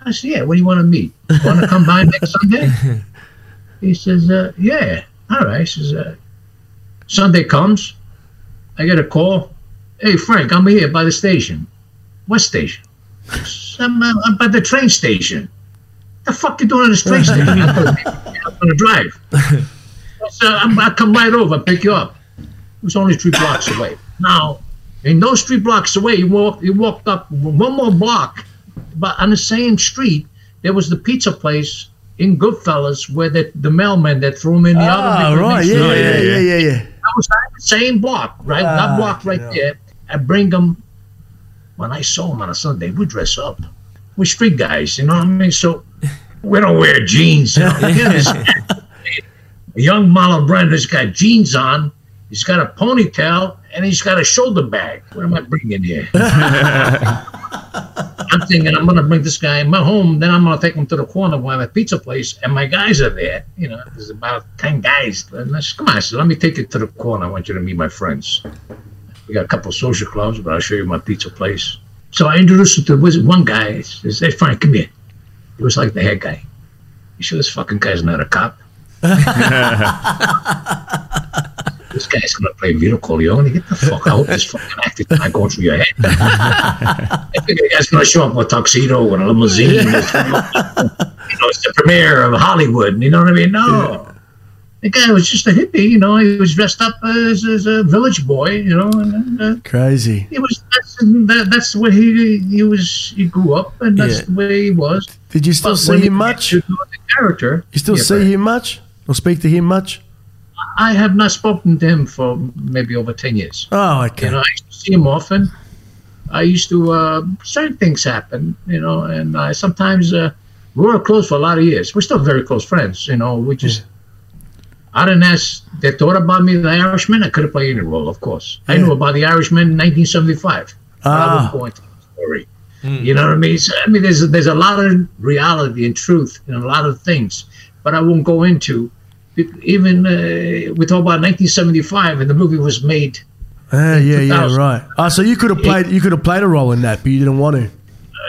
[0.03, 1.13] I said, Yeah, where do you want to meet?
[1.45, 2.71] Want to come by next Sunday?
[3.81, 5.61] He says, uh, Yeah, all right.
[5.61, 6.15] He says, uh,
[7.07, 7.95] Sunday comes.
[8.77, 9.55] I get a call.
[10.01, 11.67] Hey, Frank, I'm here by the station.
[12.27, 12.85] What station?
[13.79, 15.49] I'm, uh, I'm by the train station.
[16.27, 17.49] The fuck you doing at the street station?
[17.49, 19.21] I'm gonna drive.
[20.31, 22.17] So I'm, I come right over, pick you up.
[22.39, 22.47] It
[22.85, 23.97] was only three blocks away.
[24.21, 24.61] Now,
[25.05, 28.45] in those three blocks away, you walked, you walked up one more block,
[28.97, 30.27] but on the same street,
[30.63, 34.77] there was the pizza place in Goodfellas where the, the mailman that threw him in
[34.77, 35.39] the Ah, oven.
[35.41, 36.87] right, yeah, Oh, yeah, yeah, yeah, yeah, yeah.
[37.03, 38.63] I was on the same block, right?
[38.65, 39.51] Ah, that block right yeah.
[39.55, 39.79] there.
[40.11, 40.83] I bring them.
[41.77, 43.59] When I saw him on a Sunday, we dress up.
[44.19, 45.51] We're street guys, you know what I mean?
[45.51, 45.83] So
[46.43, 47.57] we don't wear jeans.
[47.61, 47.89] You know?
[47.89, 51.93] Here this, a young Marlon Brando's got jeans on.
[52.29, 55.03] He's got a ponytail and he's got a shoulder bag.
[55.13, 56.09] What am I bringing here?
[58.33, 60.19] I'm thinking I'm gonna bring this guy in my home.
[60.21, 63.01] Then I'm gonna take him to the corner where a pizza place, and my guys
[63.01, 63.45] are there.
[63.57, 65.31] You know, there's about ten guys.
[65.33, 67.27] And I said, Come on, I said, let me take you to the corner.
[67.27, 68.43] I want you to meet my friends.
[69.27, 71.79] We got a couple of social clubs, but I'll show you my pizza place.
[72.13, 73.75] So I introduced him to one guy.
[73.75, 74.89] He says, Hey, Frank, come here.
[75.61, 76.41] He was like the head guy.
[77.19, 78.57] You sure this fucking guy's not a cop?
[81.93, 83.53] this guy's gonna play Vito Corleone.
[83.53, 84.27] Get the fuck out!
[84.27, 85.87] This fucking acting not going through your head.
[85.99, 89.69] I think the guy's gonna show up with a tuxedo and a limousine.
[89.75, 93.03] you know, it's the premiere of Hollywood.
[93.03, 93.53] You know what I mean?
[93.53, 94.07] No.
[94.81, 96.17] The guy was just a hippie, you know.
[96.17, 100.21] He was dressed up as, as a village boy, you know, and uh, Crazy.
[100.31, 103.13] he was that's, that, that's the way he he was.
[103.15, 104.25] He grew up, and that's Yeah.
[104.25, 105.07] the way he was.
[105.31, 106.51] Did you still But see him much?
[106.51, 106.77] to The
[107.17, 107.65] character.
[107.73, 108.81] You still Yeah, see him much?
[109.09, 110.01] Or speak to him much?
[110.77, 113.67] I have not spoken to him for maybe over ten years.
[113.73, 114.27] Oh, okay.
[114.27, 115.51] You know, I used to see him often.
[116.31, 120.31] I used to uh, certain things happen, you know, and I sometimes uh,
[120.77, 121.93] we were close for a lot of years.
[121.95, 123.37] We're still very close friends, you know.
[123.37, 123.83] We just
[124.95, 125.65] I didn't ask.
[125.81, 127.23] They thought about me, the Irishman.
[127.25, 128.61] I could have played any role, of course.
[128.69, 128.83] I Yeah.
[128.83, 130.75] knew about the Irishman in 1975.
[131.03, 131.33] but I Ah.
[131.35, 132.47] wouldn't go into the story.
[132.83, 133.05] Mm.
[133.05, 133.59] You know what I mean?
[133.59, 137.03] So, I mean, there's there's a lot of reality and truth in a lot of
[137.03, 137.45] things,
[137.83, 138.91] but I won't go into
[139.63, 143.19] even uh, we talk about 1975, and the movie was made.
[143.73, 144.83] Ah, yeah, yeah, right.
[144.99, 147.13] Oh, so you could have played you could have played a role in that, but
[147.13, 147.71] you didn't want to.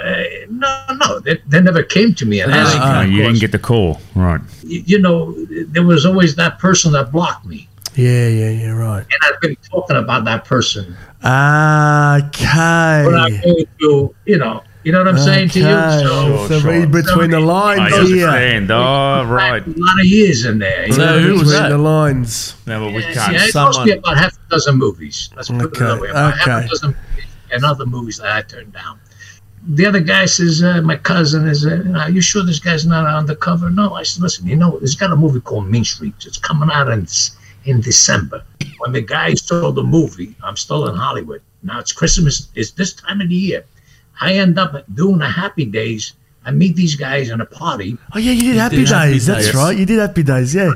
[0.04, 2.80] Uh, no, no, they, they never came to me and asked me.
[2.80, 4.42] No, of you didn't get the call, right?
[4.64, 9.04] you you know, there was always that person that blocked me, Yeah, yeah, yeah, right.
[9.04, 10.96] and I've been talking about that person.
[11.24, 13.04] Okay.
[13.06, 15.68] But I'm going to, you know, you know what I'm saying to you.
[15.68, 16.00] Okay.
[16.04, 18.28] So, So Sure, read between the I lines here.
[18.28, 18.72] understand.
[18.72, 19.66] Oh, right.
[19.66, 20.88] a lot of years in there.
[20.88, 21.20] you So know.
[21.20, 21.70] who was between that?
[21.70, 22.56] the lines.
[22.66, 23.36] No, but we Yeah, can't.
[23.36, 25.30] it cost me about half a dozen movies.
[25.36, 26.10] Let's put Okay, it that way.
[26.10, 29.00] About half a dozen movies and other movies that I turned down.
[29.68, 33.06] The other guy says, uh, my cousin is, uh, are you sure this guy's not
[33.06, 33.70] undercover?
[33.70, 33.94] No.
[33.94, 36.26] I said, listen, you know, there's got a movie called Mean Streets.
[36.26, 37.06] It's coming out in,
[37.66, 38.44] in December.
[38.80, 41.42] When the guy saw the movie, I'm still in Hollywood.
[41.64, 42.50] Now it's Christmas.
[42.56, 43.66] It's this time of the year.
[44.20, 46.14] I end up doing a Happy Days.
[46.46, 47.98] I meet these guys in a party.
[48.14, 49.26] Oh yeah, you did Happy did Happy Days.
[49.26, 49.78] That's right.
[49.78, 50.56] You did Happy Days.
[50.56, 50.72] Yeah.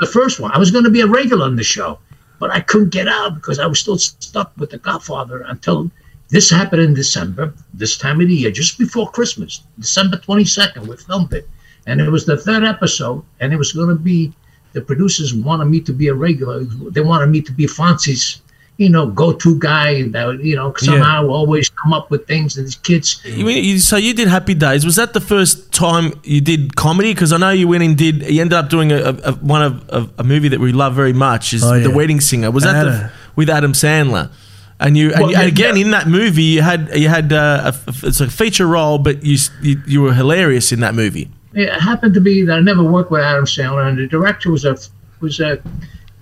[0.00, 0.50] the first one.
[0.52, 1.98] I was going to be a regular on the show,
[2.38, 5.90] but I couldn't get out because I was still stuck with The Godfather until
[6.30, 10.86] this happened in December, this time of the year, just before Christmas, December 22nd.
[10.86, 11.48] We filmed it.
[11.86, 14.32] And it was the third episode, and it was going to be
[14.72, 16.64] the producers wanted me to be a regular.
[16.64, 18.40] They wanted me to be Fonzie's,
[18.76, 22.56] you know, go to guy that, you know, somehow always come up with things.
[22.56, 24.84] And these kids, You mean- you- So you did Happy Days.
[24.86, 27.12] Was that the first time you did comedy?
[27.12, 28.22] Because I know you went and did.
[28.30, 30.94] You ended up doing a, a, a- one of a, a movie that we love
[30.94, 31.90] very much is Oh, The.
[31.90, 32.50] Wedding Singer.
[32.50, 33.10] Was that the, Adam.
[33.36, 34.30] with Adam Sandler?
[34.82, 35.84] And you, and, Well, you- and again yeah.
[35.84, 39.36] in that movie, you had you had uh, a, it's a feature role, but you,
[39.60, 41.28] you you were hilarious in that movie.
[41.54, 44.64] It happened to be that I never worked with Adam Sandler, and the director was
[44.64, 44.78] a
[45.20, 45.60] was a,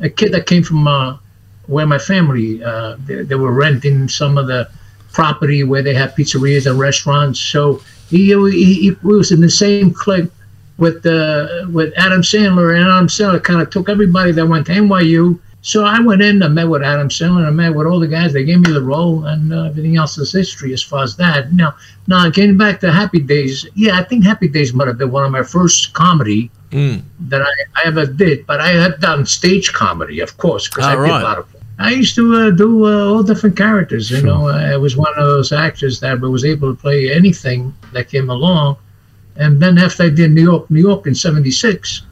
[0.00, 1.18] a kid that came from uh,
[1.66, 4.68] where my family uh, they, they were renting some of the
[5.12, 7.40] property where they have pizzerias and restaurants.
[7.40, 10.30] So he he, he was in the same clique
[10.78, 14.72] with uh, with Adam Sandler, and Adam Sandler kind of took everybody that went to
[14.72, 15.38] NYU.
[15.68, 18.32] So I went in, I met with Adam Sandler, I met with all the guys.
[18.32, 21.52] They gave me the role, and uh, everything else is history as far as that.
[21.52, 21.74] Now,
[22.06, 25.26] now getting back to Happy Days, yeah, I think Happy Days might have been one
[25.26, 27.00] of my first comedy Mm.
[27.30, 28.46] that I, I ever did.
[28.46, 31.20] But I had done stage comedy, of course, because I Ah, did right.
[31.22, 31.46] a lot of.
[31.78, 34.10] I used to uh, do uh, all different characters.
[34.10, 38.08] You know, I was one of those actors that was able to play anything that
[38.10, 38.76] came along.
[39.36, 42.02] And then after I did New York, New York in '76,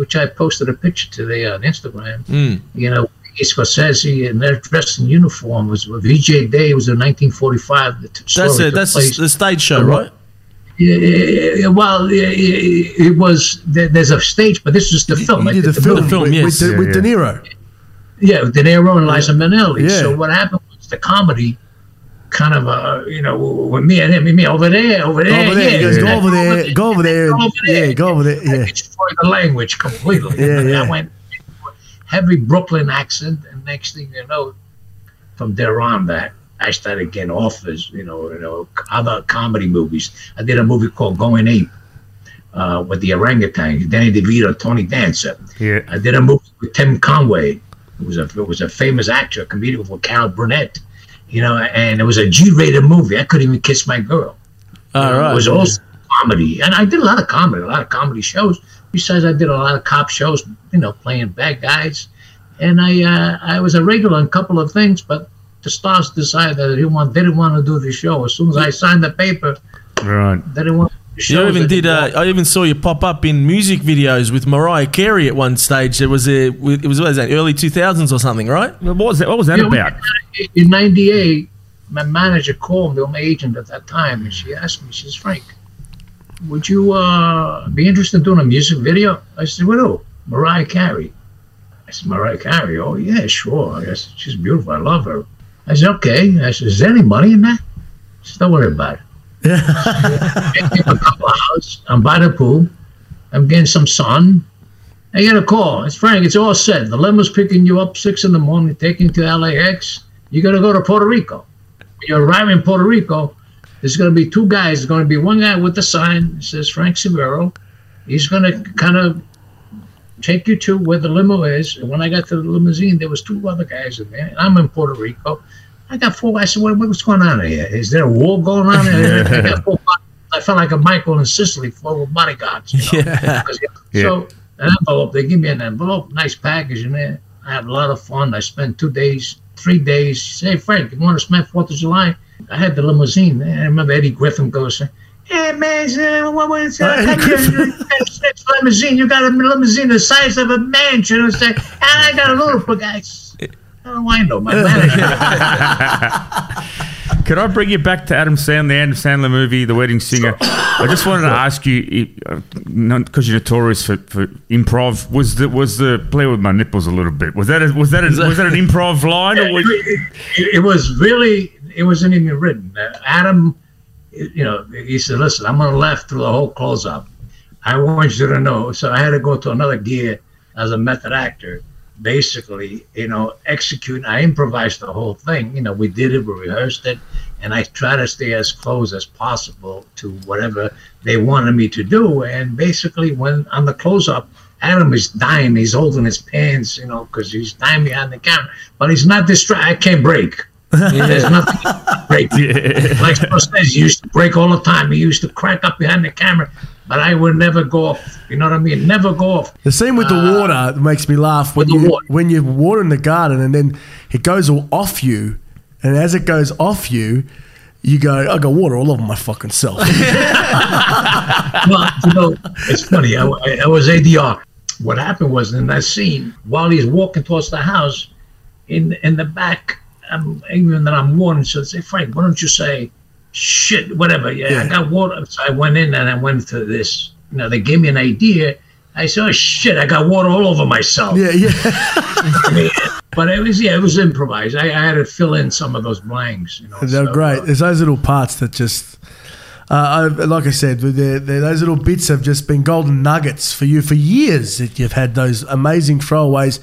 [0.00, 2.24] which I posted a picture today on Instagram.
[2.24, 2.62] Mm.
[2.74, 6.70] You know, Scorsese and they're dressed in uniform was with VJ Day.
[6.70, 8.00] It was in 1945.
[8.00, 8.74] The That's it.
[8.74, 10.10] That's the, the stage show, right?
[10.78, 15.16] Yeah, yeah, yeah, well, yeah, yeah, it was there's a stage, but this is the
[15.16, 15.44] film.
[15.44, 16.44] You I did the did film, film, with, yes.
[16.44, 16.94] with, De, Yeah, with yeah.
[16.94, 17.54] De Niro.
[18.20, 19.82] Yeah, with De Niro and Liza Minnelli.
[19.82, 20.00] Yeah.
[20.00, 21.58] So what happened was the comedy,
[22.30, 25.54] kind of, uh, you know, with me and him, me over there, over there, over
[25.54, 25.70] there.
[25.70, 26.02] yeah, goes, yeah.
[26.02, 26.74] go over there.
[26.74, 27.28] Go over there.
[27.30, 27.86] Go over there.
[27.86, 28.40] Yeah, go over there.
[28.40, 28.64] I Yeah.
[28.66, 30.38] destroyed the language completely.
[30.38, 30.82] Yeah, yeah.
[30.82, 31.10] I went
[32.06, 34.54] heavy Brooklyn accent, and next thing you know,
[35.36, 37.90] from there on, back, I started getting offers.
[37.90, 40.10] You know, you know, other comedy movies.
[40.36, 41.68] I did a movie called Going Ape
[42.54, 45.38] uh, with the orangutan, Danny DeVito, Tony Danza.
[45.58, 45.80] Yeah.
[45.88, 47.60] I did a movie with Tim Conway.
[47.98, 50.78] who was a it was a famous actor, comedian with Carol Burnett.
[51.30, 53.18] You know, and it was a G-rated movie.
[53.18, 54.36] I couldn't even kiss my girl.
[54.94, 55.30] All right.
[55.30, 55.80] It was also
[56.20, 58.58] comedy, and I did a lot of comedy, a lot of comedy shows.
[58.92, 62.08] Besides, I did a lot of cop shows, you know, playing bad guys,
[62.58, 65.00] and I uh, I was a regular in a couple of things.
[65.00, 65.28] But
[65.62, 68.24] the stars decided that they didn't want they didn't want to do the show.
[68.24, 69.56] As soon as I signed the paper,
[70.02, 70.42] Right.
[70.54, 70.99] they didn't want to do the show.
[71.28, 71.86] You even did.
[71.86, 75.56] Uh, I even saw you pop up in music videos with Mariah Carey at one
[75.56, 76.00] stage.
[76.00, 76.46] It was a.
[76.46, 78.80] It was what was that early two thousands or something, right?
[78.82, 79.28] What was that?
[79.28, 79.92] What was that Yeah, about?
[80.54, 81.48] in '98,
[81.90, 85.04] my manager called me, or my agent at that time, and she asked me, she
[85.04, 85.42] says, Frank,
[86.48, 89.20] would you uh, be interested in doing a music video?
[89.36, 90.00] I said, what who?
[90.26, 91.12] Mariah Carey.
[91.86, 92.78] I said, Mariah Carey?
[92.78, 93.74] Oh, yeah, sure.
[93.74, 94.72] I guess she's beautiful.
[94.72, 95.24] I love her.
[95.66, 96.40] I said, okay.
[96.40, 97.58] I said, is there any money in that?
[98.22, 99.00] She said, don't worry about it.
[99.44, 101.82] I get a couple of houses.
[101.88, 102.68] I'm by the pool.
[103.32, 104.44] I'm getting some sun.
[105.14, 105.84] I get a call.
[105.84, 106.24] It's Frank.
[106.24, 106.88] It's all set.
[106.90, 110.04] The limo's picking you up six in the morning, taking to LAX.
[110.30, 111.44] You're gonna go to Puerto Rico.
[111.78, 113.34] When you arrive in Puerto Rico,
[113.80, 114.78] there's to be two guys.
[114.78, 117.54] There's to be one guy with the sign that says Frank Sivero.
[118.06, 119.22] He's to kind of
[120.20, 121.76] take you to where the limo is.
[121.78, 124.34] And when I got to the limousine, there was two other guys in there.
[124.38, 125.42] I'm in Puerto Rico.
[125.90, 126.38] I got four.
[126.40, 127.66] I said, what, what's going on here?
[127.66, 129.24] Is there a war going on here?
[129.26, 129.78] I, got four,
[130.32, 132.72] I felt like a Michael in Sicily full of bodyguards.
[132.92, 133.10] You know?
[133.10, 133.42] Yeah.
[133.46, 133.58] 'Cause,
[133.92, 137.20] So an envelope, they give me an envelope, nice package in there.
[137.44, 138.34] I had a lot of fun.
[138.34, 140.22] I spent two days, three days.
[140.22, 142.14] Say, hey, Frank, you want to spend Fourth of July?
[142.50, 143.42] I had the limousine.
[143.42, 144.80] I remember Eddie Griffin goes,
[145.24, 147.72] Hey man, what was Eddie come
[148.60, 148.96] limousine.
[148.96, 151.20] You got a limousine the size of a mansion.
[151.20, 153.29] And say, and I got a little for guys.
[153.84, 154.22] How do I?
[154.40, 154.96] My manager.
[157.30, 160.36] Could I bring you back to Adam Sandler, the Adam Sandler movie, The Wedding Singer?
[160.40, 162.06] I just wanted to ask you,
[162.66, 166.90] because you're notorious for, for improv, was the was the play with my nipples a
[166.90, 167.34] little bit?
[167.36, 169.38] Was that a, was that a, was that an improv line?
[169.38, 170.00] Or was, it,
[170.38, 171.52] it, it was really.
[171.76, 172.74] It wasn't even written.
[172.76, 173.56] Uh, Adam,
[174.10, 177.06] you know, he said, "Listen, I'm going to laugh through the whole close up.
[177.64, 180.20] I want you to know." So I had to go to another gear
[180.56, 181.62] as a method actor
[182.02, 184.04] basically, you know, execute.
[184.04, 185.54] I improvised the whole thing.
[185.54, 186.98] You know, we did it, we rehearsed it,
[187.42, 191.84] and I try to stay as close as possible to whatever they wanted me to
[191.84, 192.24] do.
[192.24, 194.28] And basically, when on the close up,
[194.62, 195.56] Adam is dying.
[195.56, 198.50] He's holding his pants, you know, because he's dying behind the camera.
[198.78, 199.68] But he's not distracted.
[199.68, 200.34] I can't break.
[200.70, 202.30] There's nothing to break.
[202.32, 204.90] Like Scorsese used to break all the time.
[204.92, 206.50] He used to crack up behind the camera
[206.90, 208.18] but I would never go off.
[208.28, 208.84] You know what I mean?
[208.84, 209.54] Never go off.
[209.62, 212.04] The scene with the Uh, water makes me laugh when the you water.
[212.08, 213.78] when you're watering the garden and then
[214.10, 215.38] it goes all off you,
[215.84, 217.22] and as it goes off you,
[217.82, 219.78] you go, I got water all over my fucking self.
[221.68, 222.34] well, you know,
[222.68, 223.16] it's funny.
[223.16, 224.42] I, I, I was ADR.
[224.82, 228.08] What happened was in that scene, while he's walking towards the house,
[228.66, 229.78] in in the back,
[230.10, 232.90] um, even that I'm warning, so they say, Frank, why don't you say,
[233.32, 234.32] shit, whatever.
[234.32, 235.24] Yeah, I got water.
[235.26, 237.12] So I went in and I went to this.
[237.30, 238.56] You know, they gave me an idea.
[238.96, 241.16] I said, oh shit, I got water all over myself.
[241.16, 241.50] yeah, yeah.
[241.54, 242.70] I mean,
[243.12, 244.56] but it was yeah, it was improvised.
[244.56, 246.60] I, I had to fill in some of those blanks.
[246.60, 247.38] You know, They're so, great.
[247.38, 248.98] uh, There's those little parts that just,
[249.70, 253.52] uh, I, like I said, they're, they're, those little bits have just been golden nuggets
[253.52, 254.58] for you for years.
[254.58, 256.58] That you've had those amazing throwaways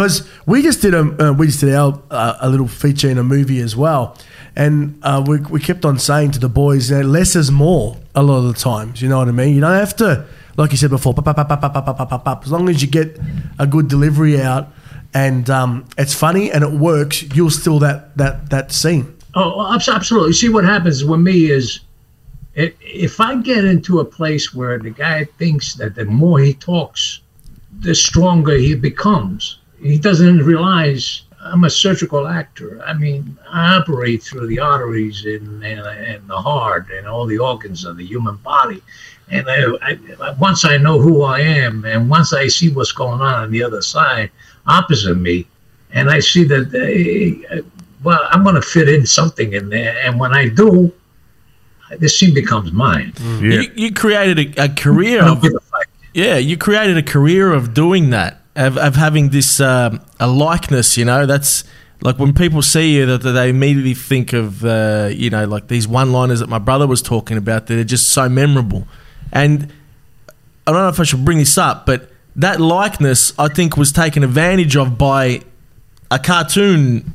[0.00, 3.18] because we just did a uh, we just did our uh, a little feature in
[3.18, 4.16] a movie as well,
[4.56, 8.38] and uh, we we kept on saying to the boys, less is more a lot
[8.38, 9.02] of the times.
[9.02, 9.54] You know what I mean?
[9.54, 10.24] You don't have to,
[10.56, 13.20] like you said before, pop, pop, pop, as long as you get
[13.58, 14.68] a good delivery out
[15.12, 19.14] and um, it's funny and it works, you'll steal that that that scene.
[19.34, 20.32] Oh, oh absolutely.
[20.32, 21.80] See what happens with me is.
[22.54, 27.20] If I get into a place where the guy thinks that the more he talks,
[27.80, 32.82] the stronger he becomes, he doesn't realize I'm a surgical actor.
[32.84, 37.38] I mean, I operate through the arteries and and, and the heart and all the
[37.38, 38.82] organs of the human body.
[39.30, 43.20] And I, I, once I know who I am, and once I see what's going
[43.20, 44.30] on on the other side,
[44.66, 45.46] opposite me,
[45.92, 47.62] and I see that they,
[48.02, 50.92] well, I'm going to fit in something in there, and when I do,
[51.98, 53.12] this scene becomes mine.
[53.12, 53.42] Mm.
[53.42, 53.60] yeah.
[53.60, 55.88] You, you created a, a career of give a fuck.
[56.12, 56.36] yeah.
[56.36, 60.96] You created a career of doing that of, of having this um, a likeness.
[60.96, 61.64] You know, that's
[62.02, 65.68] like when people see you that, that they immediately think of uh, you know like
[65.68, 68.86] these one liners that my brother was talking about that are just so memorable.
[69.32, 69.72] And
[70.66, 73.92] I don't know if I should bring this up, but that likeness I think was
[73.92, 75.42] taken advantage of by
[76.10, 77.14] a cartoon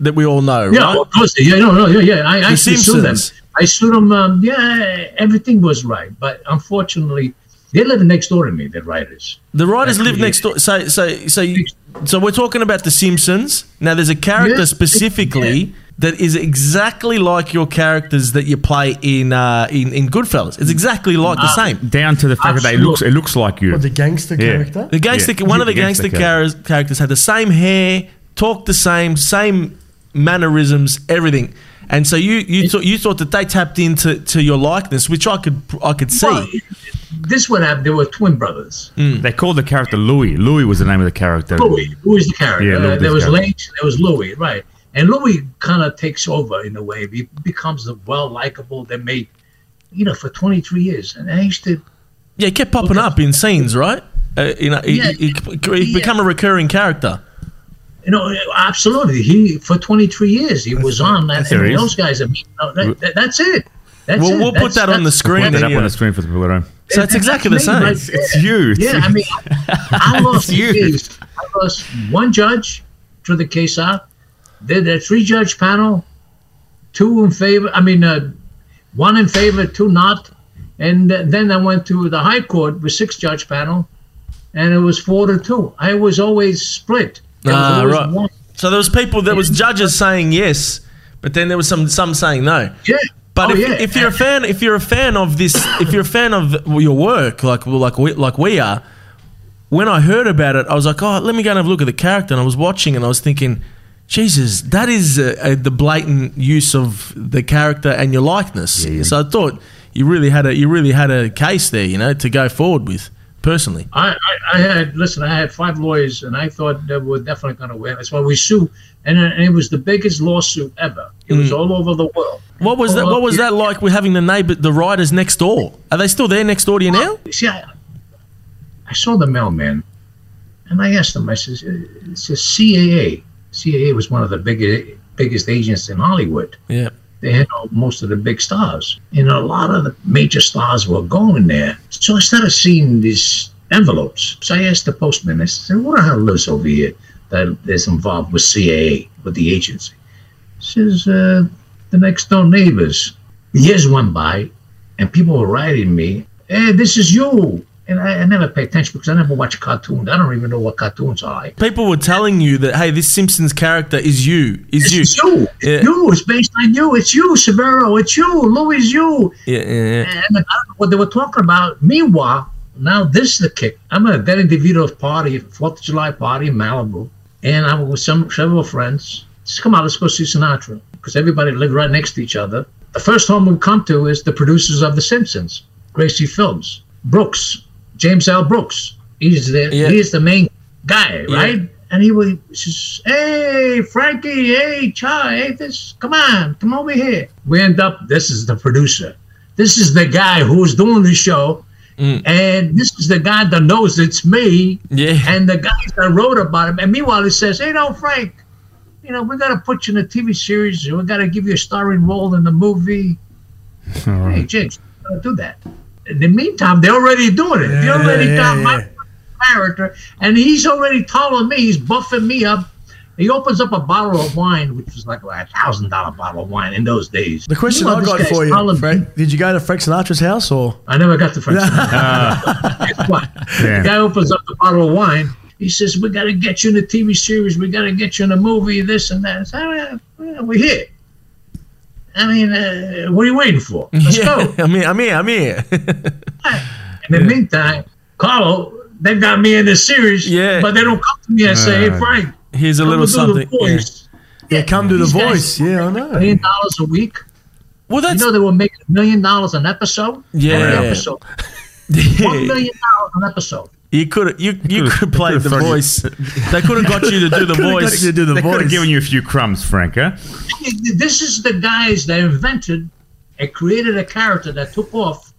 [0.00, 0.98] that we all know, Yeah, right?
[0.98, 1.34] of course.
[1.38, 2.22] Yeah, no, no, yeah, yeah.
[2.28, 3.16] I, I actually sued them.
[3.60, 4.12] I sued them.
[4.12, 7.34] Um, yeah, everything was right, but unfortunately,
[7.72, 8.66] they live next door to me.
[8.68, 9.38] The writers.
[9.54, 10.58] The writers live next door.
[10.58, 11.66] So, so, so, you,
[12.04, 13.64] so we're talking about The Simpsons.
[13.80, 14.64] Now, there's a character Yeah.
[14.64, 20.60] specifically that is exactly like your characters that you play in uh, in in Goodfellas.
[20.60, 21.76] It's exactly like the same.
[21.88, 23.72] Down to the fact that it looks it looks like you.
[23.72, 24.52] What, the gangster Yeah.
[24.52, 24.88] character?
[24.92, 25.46] The gangster, Yeah.
[25.48, 28.04] one of the The gangster, gangster char- characters had the same hair,
[28.36, 29.76] talked the same, same
[30.14, 31.52] mannerisms, everything.
[31.90, 35.26] And so you you thought you thought that they tapped into to your likeness, which
[35.26, 36.26] I could I could see.
[36.26, 36.46] Well,
[37.20, 37.82] this would have.
[37.84, 38.92] They were twin brothers.
[38.96, 40.36] They called the character Louis.
[40.36, 41.56] Louis was the name of the character.
[41.58, 42.64] Louis, Louis the character.
[42.66, 43.42] Yeah, Louis Uh, there was character.
[43.42, 44.64] Lynch, there was Louis, right?
[44.94, 47.06] And Louis kind of takes over in a way.
[47.08, 48.84] He becomes the well likable.
[48.84, 49.28] They made,
[49.92, 51.16] you know, for 23 years.
[51.16, 51.80] And I used to
[52.36, 54.02] yeah, he kept popping up in scenes, right?
[54.36, 55.12] Uh, you know, he, Yeah.
[55.12, 57.20] he, he, he become a recurring character.
[58.08, 59.20] You know, absolutely.
[59.20, 61.52] He for 23 years he was on that.
[61.52, 63.66] And those guys, I mean, no, that, that- that's it.
[64.06, 64.38] That's Well, it.
[64.38, 65.42] we'll put That's- that on the screen.
[65.44, 65.76] Put that up Yeah.
[65.76, 66.64] on the screen for the people at home.
[66.88, 67.82] So it's exactly the same.
[67.82, 68.74] right It's, you.
[68.78, 69.24] Yeah, I mean,
[69.92, 70.72] I lost you.
[70.72, 71.18] the case.
[71.38, 72.82] I lost one judge,
[73.26, 74.06] threw the case out.
[74.64, 76.02] Did a three judge panel,
[76.94, 77.68] two in favor.
[77.74, 78.30] I mean, uh,
[78.94, 80.30] one in favor, two not.
[80.78, 83.86] And then I went to the high court with six judge panel,
[84.54, 85.74] and it was four to two.
[85.78, 87.20] I was always split.
[87.46, 88.10] Ah, right.
[88.10, 88.28] one.
[88.54, 90.80] So there was people, there was judges saying yes,
[91.20, 92.74] but then there was some some saying no.
[92.86, 92.96] Yeah.
[93.34, 93.74] But Oh, if, yeah.
[93.74, 96.66] if you're a fan, if you're a fan of this, if you're a fan of
[96.66, 98.82] your work, like like we, like we are,
[99.68, 101.68] when I heard about it, I was like, oh, let me go and have a
[101.68, 102.34] look at the character.
[102.34, 103.62] And I was watching, and I was thinking,
[104.08, 108.84] Jesus, that is uh, uh, the blatant use of the character and your likeness.
[108.84, 109.02] Yeah, yeah.
[109.04, 109.60] So I thought
[109.92, 112.88] you really had a you really had a case there, you know, to go forward
[112.88, 113.08] with.
[113.42, 113.86] Personally?
[113.92, 115.22] I, I, I had listen.
[115.22, 117.96] I had five lawyers, and I thought they were definitely going to win.
[117.96, 118.70] That's why we sued,
[119.04, 121.10] and, it- and it was the biggest lawsuit ever.
[121.26, 121.58] It was mm.
[121.58, 122.42] all over the world.
[122.58, 123.04] What was that?
[123.04, 125.74] What was that like with having the neighbor, the riders next door?
[125.92, 127.14] Are they still there next door to you now?
[127.14, 127.64] Uh, see, I,
[128.86, 129.82] I saw the mailman,
[130.68, 131.28] and I asked him.
[131.28, 131.78] I says, uh,
[132.10, 133.22] "It's a CAA.
[133.52, 136.56] CAA was one of the biggest biggest agents in Hollywood.
[136.68, 136.90] Yeah.
[137.20, 141.02] They had most of the big stars, and a lot of the major stars were
[141.02, 141.78] going there.
[141.90, 144.36] So I started seeing these envelopes.
[144.40, 145.40] So I asked the postman.
[145.40, 146.92] I said, "What the hell lives over here
[147.30, 149.94] that is involved with CAA with the agency?"
[150.60, 151.44] He says, uh,
[151.90, 153.12] "The next door neighbors."
[153.52, 154.50] Years went by,
[154.98, 158.92] and people were writing me, "Hey, this is you." And I, I never pay attention
[158.92, 160.10] because I never watch cartoons.
[160.10, 161.50] I don't even know what cartoons are.
[161.52, 165.00] People were telling you that, hey, this Simpsons character is you, is you.
[165.00, 165.48] It's you.
[165.60, 165.80] It's Yeah.
[165.82, 166.10] you.
[166.12, 166.94] It's based on you.
[166.96, 167.98] It's you, Sivero.
[167.98, 168.42] It's you.
[168.42, 169.32] Louis, you.
[169.46, 170.22] Yeah, yeah, yeah.
[170.28, 171.82] And I don't know what they were talking about.
[171.82, 173.78] Meanwhile, now this is the kick.
[173.90, 177.08] I'm at Danny DeVito's party, Fourth of July party in Malibu,
[177.42, 179.24] and I'm with some several friends.
[179.46, 182.66] Just come out, let's go see Sinatra because everybody lived right next to each other.
[182.92, 185.62] The first home we come to is the producers of The Simpsons,
[185.94, 187.62] Gracie Films, Brooks,
[187.98, 188.44] James L.
[188.44, 188.94] Brooks.
[189.20, 189.88] He's the Yeah.
[189.90, 190.48] he's the main
[190.86, 191.36] guy, Yeah.
[191.36, 191.60] right?
[191.90, 197.28] And he was says, "Hey, Frankie, hey, Chai, hey, this, come on, come over here."
[197.46, 198.08] We end up.
[198.08, 199.14] This is the producer.
[199.56, 201.64] This is the guy who's doing the show,
[201.98, 202.22] mm.
[202.26, 205.18] and this is the guy that knows it's me, Yeah.
[205.26, 206.78] and the guys that wrote about him.
[206.78, 208.34] And meanwhile, he says, "Hey, no, Frank,
[209.02, 210.86] you know, we got to put you in a TV series.
[210.90, 213.18] We got to give you a starring role in the movie."
[214.04, 214.78] Hey, James,
[215.08, 215.56] don't do that.
[216.08, 217.68] In the meantime, they're already doing it.
[217.68, 218.62] they already yeah, got yeah.
[218.62, 218.88] my
[219.44, 222.68] character, and he's already telling me, he's buffing me up.
[223.16, 226.50] He opens up a bottle of wine, which was like a thousand dollar bottle of
[226.50, 227.46] wine in those days.
[227.46, 230.52] The question Meanwhile, I got for you, Frank, did you go to Frank Sinatra's house
[230.52, 230.78] or?
[230.86, 231.60] I never got to French.
[231.70, 232.86] Ah.
[232.86, 233.28] Guess what?
[233.60, 235.30] The guy opens up the bottle of wine.
[235.58, 237.58] He says, "We got to get you in a TV series.
[237.58, 238.80] We got to get you in a movie.
[238.82, 240.86] This and that." I said, "Oh, "We're here."
[242.18, 243.88] I mean, uh, what are you waiting for?
[243.92, 244.52] Let's go.
[244.58, 245.64] I'm here, I'm here, I'm here.
[247.08, 247.84] In the meantime,
[248.18, 250.60] Carlo, they've got me in the series, Yeah.
[250.60, 253.48] but they don't come to me and say, "Hey, Frank, Here's a little something.
[253.52, 253.78] Yeah.
[254.50, 255.60] Yeah, come to the voice.
[255.60, 256.08] Yeah, I know.
[256.12, 257.18] Million dollars a week.
[257.88, 260.22] Well, You that's know they were making a million dollars an episode.
[260.32, 260.54] Yeah.
[260.54, 261.22] Every episode.
[262.20, 263.68] One million dollars an episode.
[263.90, 266.02] You could you you could've- could play the thrown you- voice.
[266.52, 268.02] They could have got you to do the Could've got voice.
[268.02, 269.94] you to do the They could have given you a few crumbs, Frank.
[269.96, 270.12] Huh?
[270.94, 272.88] This is the guys that invented
[273.38, 275.32] and created a character that took off.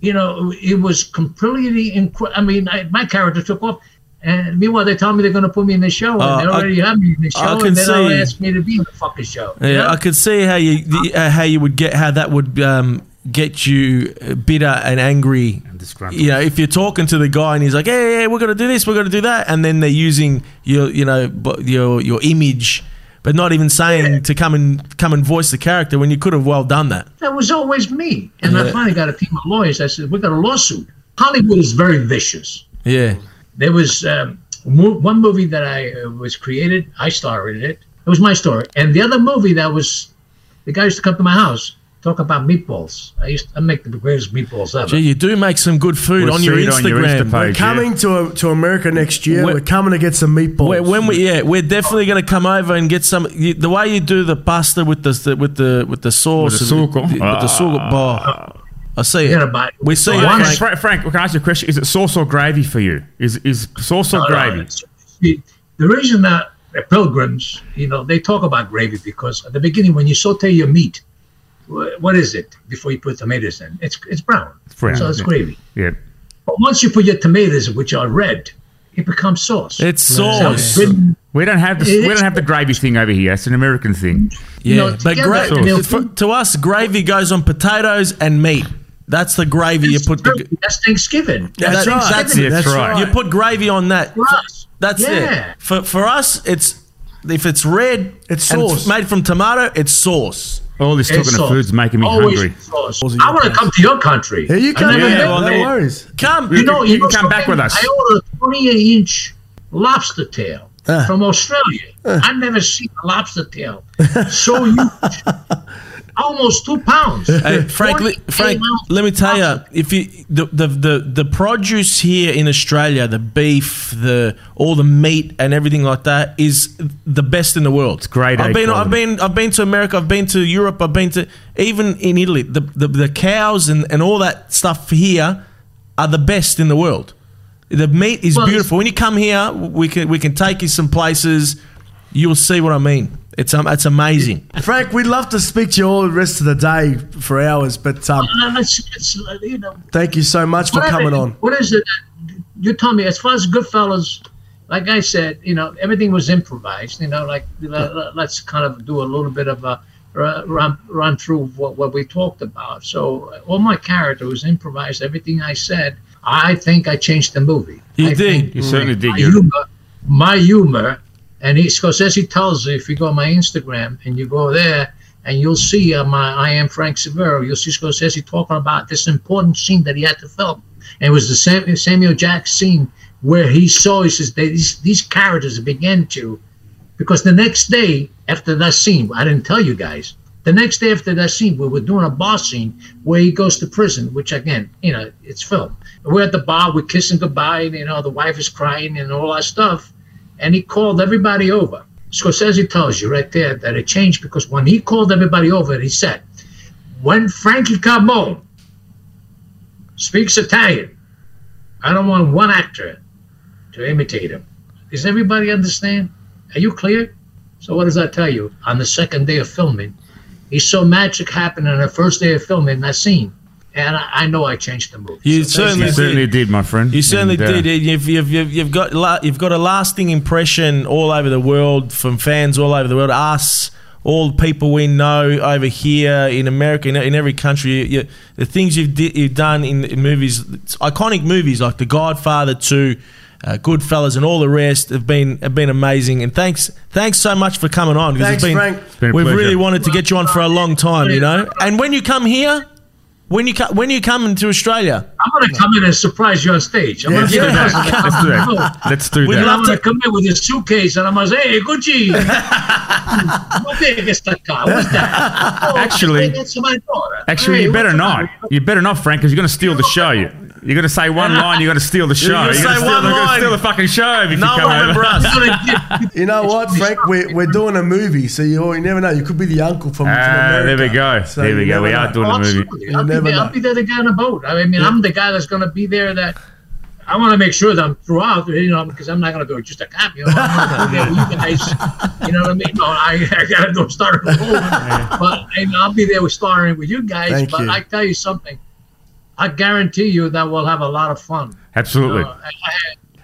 [0.00, 2.36] You know, it was completely incredible.
[2.38, 3.78] I mean, I, my character took off.
[4.22, 6.48] And meanwhile, they tell me they're going to put me in the show, Uh, and
[6.48, 8.40] they I- already have me in the I show, can and then they'll see- ask
[8.40, 9.54] me to be in the fucking show.
[9.60, 9.88] you Yeah, know?
[9.88, 13.02] I could see how you the- uh, how you would get how that would um,
[13.30, 15.62] get you uh, bitter and angry.
[15.76, 16.20] disgruntled.
[16.20, 18.54] You know, if you're talking to the guy and he's like, "Hey, hey, we're gonna
[18.54, 22.20] do this, we're gonna do that," and then they're using your you know your your
[22.22, 22.84] image,
[23.22, 26.32] but not even saying to come and come and voice the character when you could
[26.32, 27.08] have well done that.
[27.18, 28.30] That was always me.
[28.42, 29.80] And I finally got a team of lawyers.
[29.80, 30.86] I said, we got a lawsuit.
[31.16, 32.64] Hollywood is very vicious.
[32.84, 33.14] Yeah,
[33.56, 36.86] There was um, one movie that I uh, was created.
[36.98, 37.78] I starred in it.
[38.06, 38.66] It was my story.
[38.76, 40.12] And the other movie that was,
[40.66, 42.94] the guy used to come to my house, talk about meatballs.
[43.20, 44.86] I used to I make the greatest meatballs ever.
[44.92, 47.04] gee, you do make some good food We'll on your on your Instagram.
[47.20, 47.56] Insta We're page.
[47.56, 49.44] coming to to America next year.
[49.44, 50.68] When- We're coming to get some meatballs.
[50.68, 53.26] When, when we yeah, we're definitely going to come over and get some.
[53.32, 56.68] You, the way you do the pasta with the with the with the sauce, With
[56.68, 57.02] the and sugo.
[57.02, 57.90] with the sugo ah.
[57.90, 58.60] bar.
[58.96, 59.48] I see Forget it.
[59.48, 59.72] about.
[59.82, 60.22] We see So it.
[60.22, 60.56] Frank.
[60.58, 61.68] Frank, Frank, can I ask you a question?
[61.68, 63.02] Is it sauce or gravy for you?
[63.18, 64.60] Is is sauce or No, no, gravy?
[64.60, 64.84] it's-
[65.20, 65.40] the-
[65.78, 66.44] The reason that
[66.74, 70.50] the pilgrims, you know, they talk about gravy because at the beginning, when you saute
[70.50, 71.13] your meat, wh-
[71.66, 73.78] what is it before you put tomatoes in?
[73.80, 74.52] It's it's brown.
[74.78, 75.24] brown, So it's yeah.
[75.24, 75.58] gravy.
[75.74, 75.90] Yeah.
[76.46, 78.50] But once you put your tomatoes, which are red,
[78.96, 79.80] it becomes sauce.
[79.80, 80.76] It's So sauce.
[80.76, 83.32] when- We don't have the It we don't have the gravy thing over here.
[83.32, 84.30] It's an American thing.
[84.62, 88.66] Yeah, know, but gra- and for- to us, gravy goes on potatoes and meat.
[89.08, 90.22] That's the gravy you put.
[90.22, 91.52] The, that's Thanksgiving.
[91.58, 92.08] That's right.
[92.10, 92.50] That's it.
[92.50, 92.98] That's right.
[93.00, 94.14] you put gravy on that.
[94.14, 94.66] For us.
[94.80, 95.50] That's Yeah.
[95.50, 95.56] it.
[95.58, 96.76] For for us, it's
[97.28, 98.86] if it's red, It's and sauce.
[98.86, 99.72] made from tomato.
[99.74, 100.60] It's sauce.
[100.80, 102.54] All this talking of food's making me Always hungry.
[102.60, 102.98] sauce.
[102.98, 104.46] Sauce I want to come to your country.
[104.48, 104.90] Here you I come.
[104.90, 105.18] never Yeah, man.
[105.18, 106.08] been well, no they- worries.
[106.18, 107.74] Come, You You know, can- you, you can come back with us.
[107.76, 109.34] I ordered a 28 inch
[109.70, 111.04] lobster tail Ah.
[111.06, 111.80] from Australia.
[112.04, 113.84] I've never seen a lobster tail
[114.28, 115.22] so huge.
[116.16, 117.26] Almost two pounds.
[117.26, 122.00] Hey, Frank, li- Frank, let me tell you, if you the, the the the produce
[122.00, 127.22] here in Australia, the beef, the all the meat and everything like that is the
[127.22, 127.98] best in the world.
[127.98, 129.96] It's grade A I've been, I've been, I've been to America.
[129.96, 130.80] I've been to Europe.
[130.80, 132.42] I've been to even in Italy.
[132.42, 135.44] The the, the cows and, and all that stuff here
[135.98, 137.12] are the best in the world.
[137.70, 138.78] The meat is Well, beautiful.
[138.78, 141.60] When you come here, we can we can take you some places.
[142.12, 143.18] You'll see what I mean.
[143.36, 144.48] It's um, it's amazing.
[144.62, 147.76] Frank, we'd love to speak to you all the rest of the day for hours,
[147.76, 150.98] but um, Uh, let's, let's, uh, you know, thank you so much for Whatever.
[150.98, 151.30] coming on.
[151.40, 151.82] What is it?
[152.60, 154.24] You told me as far as Goodfellas,
[154.68, 157.00] like I said, you know, everything was improvised.
[157.00, 159.80] You know, like let, us kind of do a little bit of a
[160.14, 162.84] run run through what, what we talked about.
[162.84, 165.02] So all my character was improvised.
[165.02, 167.82] Everything I said, I think I changed the movie.
[167.96, 168.18] You I did.
[168.18, 169.10] think You certainly did.
[169.10, 169.64] My humor,
[170.06, 171.00] my humor,
[171.44, 174.92] and he Scorsese tells you if you go on my Instagram and you go there.
[175.26, 177.46] And you'll see uh, my I am Frank Sivero.
[177.46, 180.62] You'll see Scorsese talking about this important scene that he had to film.
[181.00, 182.92] And it was the Sam, Samuel Jack scene
[183.22, 186.38] where he saw, he says, these, these characters began to,
[186.98, 190.92] because the next day after that scene, I didn't tell you guys, the next day
[190.92, 194.32] after that scene, we were doing a bar scene where he goes to prison, which
[194.32, 195.74] again, you know, it's film.
[196.04, 199.10] We're at the bar, we're kissing goodbye, and, you know, the wife is crying and
[199.10, 199.93] all that stuff.
[200.44, 201.86] And he called everybody over.
[202.10, 205.88] Scorsese tells you right there that it changed because when he called everybody over, he
[205.88, 206.22] said,
[207.00, 208.42] when Frankie Carbone
[209.96, 210.98] speaks Italian,
[211.82, 213.00] I don't want one actor
[213.72, 214.46] to imitate him.
[214.90, 216.10] Does everybody understand?
[216.54, 217.16] Are you clear?
[217.60, 218.54] So what does that tell you?
[218.66, 219.96] On the second day of filming,
[220.50, 223.32] he saw magic happen on the first day of filming that scene.
[223.76, 225.18] And I, I know I changed the movie.
[225.28, 226.94] You So certainly You certainly did, my friend.
[226.94, 227.82] You certainly And, uh, did.
[227.82, 231.92] You've, you've, you've, you've got la- you've got a lasting impression all over the world
[231.92, 233.10] from fans all over the world.
[233.10, 233.72] Us,
[234.04, 237.72] all the people we know over here in America, in, in every country.
[237.72, 241.86] You, you- the things you've di- you've done in, in movies, iconic movies like The
[241.86, 242.96] Godfather Two.
[243.42, 247.34] Uh, Goodfellas and all the rest have been have been amazing, and thanks thanks so
[247.34, 248.14] much for coming on.
[248.16, 249.00] 'cause Thanks, it's been, Frank.
[249.00, 249.36] been a we've pleasure.
[249.36, 251.46] really wanted to get you on for a long time, you know.
[251.60, 252.64] And when you come here,
[253.28, 256.52] when you when you come to Australia, I'm going to come in and surprise you
[256.52, 257.04] on stage.
[257.06, 258.02] I'm Yeah, going to yeah.
[258.04, 258.80] Let's do that.
[258.90, 259.48] Let's do that.
[259.48, 262.10] I'm going to come in with a suitcase and I'm going to say, hey, Gucci.
[263.64, 264.66] what is that car?
[264.66, 265.60] What's that?
[265.74, 267.24] Oh, Actually- that's my daughter.
[267.28, 268.28] Actually, Hey, you better not.
[268.50, 270.10] You better not, Frank, because you're going to steal the show.
[270.10, 270.30] You-
[270.64, 271.60] You're going to say one line.
[271.60, 272.28] You're going to steal the show.
[272.32, 273.38] gonna You're gonna steal, one line.
[273.40, 275.04] steal the fucking show if you no come one over.
[275.04, 276.10] us.
[276.14, 277.04] You know what, Frank?
[277.06, 279.10] We're, we're doing a movie, so you, you never know.
[279.10, 280.66] You could be the uncle from, from Ah, America.
[280.76, 281.24] there we go.
[281.24, 281.82] So there we go.
[281.82, 282.12] We never are know.
[282.12, 282.60] doing a movie.
[282.60, 282.94] Absolutely.
[282.94, 283.42] I'll, be never there, know.
[283.44, 284.44] I'll be there the guy on a boat.
[284.46, 286.36] I mean, I'm the guy that's going to be there that
[287.06, 289.54] I want to make sure that I'm throughout, you know, because I'm not going to
[289.54, 290.24] do just a cameo.
[290.28, 292.26] I'm going to be there with you guys.
[292.26, 292.72] You know what I mean?
[292.74, 295.18] No, I, I got to do start from home.
[295.20, 297.30] But you know, I'll be there with starring with you guys.
[297.32, 297.70] Thank but you.
[297.70, 298.58] I tell you something.
[299.38, 301.56] I guarantee you that we'll have a lot of fun.
[301.76, 302.22] Absolutely.
[302.22, 302.50] Uh, I-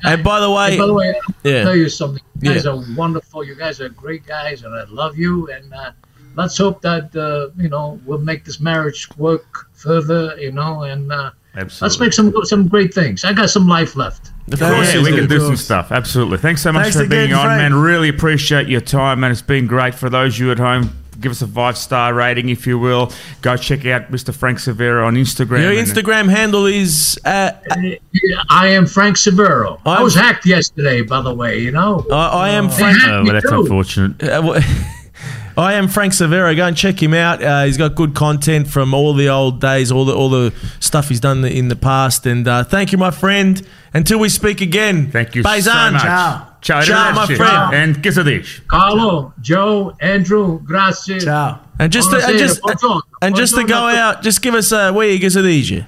[0.05, 1.63] I- And by the way, by the way, I'll yeah.
[1.63, 2.23] tell you something.
[2.41, 2.73] You guys Yeah.
[2.73, 3.45] are wonderful.
[3.45, 5.49] You guys are great guys, and I love you.
[5.53, 5.91] And uh,
[6.37, 9.45] let's hope that uh, you know we'll make this marriage work
[9.75, 10.35] further.
[10.41, 11.85] You know, and uh, Absolutely.
[11.87, 13.25] let's make some some great things.
[13.27, 14.31] I got some life left.
[14.51, 15.93] of course, Yeah, we can do some stuff.
[15.93, 16.39] Absolutely.
[16.39, 17.61] Thanks so much Thanks for again, being on, Frank.
[17.61, 17.75] man.
[17.75, 19.31] Really appreciate your time, man.
[19.33, 19.95] It's been great.
[19.95, 20.91] For those of you at home,
[21.21, 23.13] give us a five star rating, if you will.
[23.43, 24.35] Go check out Mr.
[24.35, 25.63] Frank Sivero on Instagram.
[25.63, 27.53] Your and- Instagram handle is uh,
[28.49, 29.81] I am Frank Sivero.
[29.87, 31.59] I I'm- was hacked yesterday, by the way.
[31.59, 32.05] You know.
[32.11, 32.99] I, I am They Frank.
[32.99, 33.61] hacked Oh, well, that's too.
[33.61, 34.23] unfortunate.
[34.23, 34.61] Uh, w-
[35.57, 36.57] I am Frank Sivero.
[36.57, 37.43] Go and check him out.
[37.43, 41.09] Uh, he's got good content from all the old days, all the all the stuff
[41.09, 42.25] he's done in the past.
[42.25, 43.61] And uh, thank you, my friend.
[43.93, 45.11] Until we speak again.
[45.11, 45.63] Thank you Paisan.
[45.65, 46.03] so much.
[46.03, 46.47] Ciao.
[46.61, 47.37] Ciao, Ciao, my arrivederci.
[47.37, 47.73] friend.
[47.75, 48.63] And che so dici?
[48.67, 51.19] Carlo, Joe, Andrew, grazie.
[51.19, 51.59] Ciao.
[51.79, 53.01] And just to, and just buongiorno.
[53.23, 55.85] and just to go out, just give us a where you get these.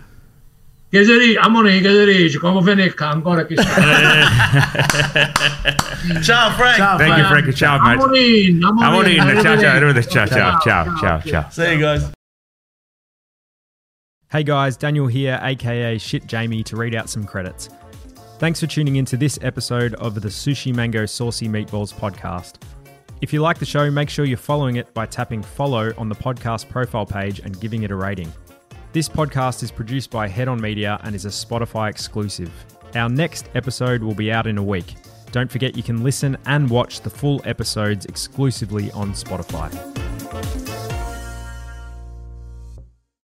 [0.91, 1.39] Che si dice?
[1.39, 2.39] Amore, che si dice?
[2.39, 3.55] Come venica ancora che
[6.23, 6.77] Ciao, Frank.
[6.77, 7.29] Ciao, Thank you, Frank.
[7.29, 7.53] Frankie.
[7.53, 8.03] Ciao, mate.
[8.03, 9.21] Amorin, amorin.
[9.21, 9.43] Amorino.
[9.43, 9.77] Ciao, ciao.
[9.77, 9.77] arrivederci.
[9.77, 10.11] Arrivederci.
[10.11, 11.45] Ciao, ciao, ciao, ciao, ciao.
[11.51, 12.11] See you guys.
[14.29, 17.69] Hey guys, Daniel here, aka Shit Jamie, to read out some credits.
[18.43, 22.57] Thanks for tuning into this episode of the Sooshi Mango Saucy Meatballs podcast.
[23.21, 26.17] If you like the show, make sure you're following it by tapping follow on the
[26.17, 28.33] podcast profile page and giving it a rating.
[28.93, 32.51] This podcast is produced by Head On Media and is a Spotify exclusive.
[32.97, 34.97] Our next episode will be out in a week.
[35.31, 39.71] Don't forget you can listen and watch the full episodes exclusively on Spotify.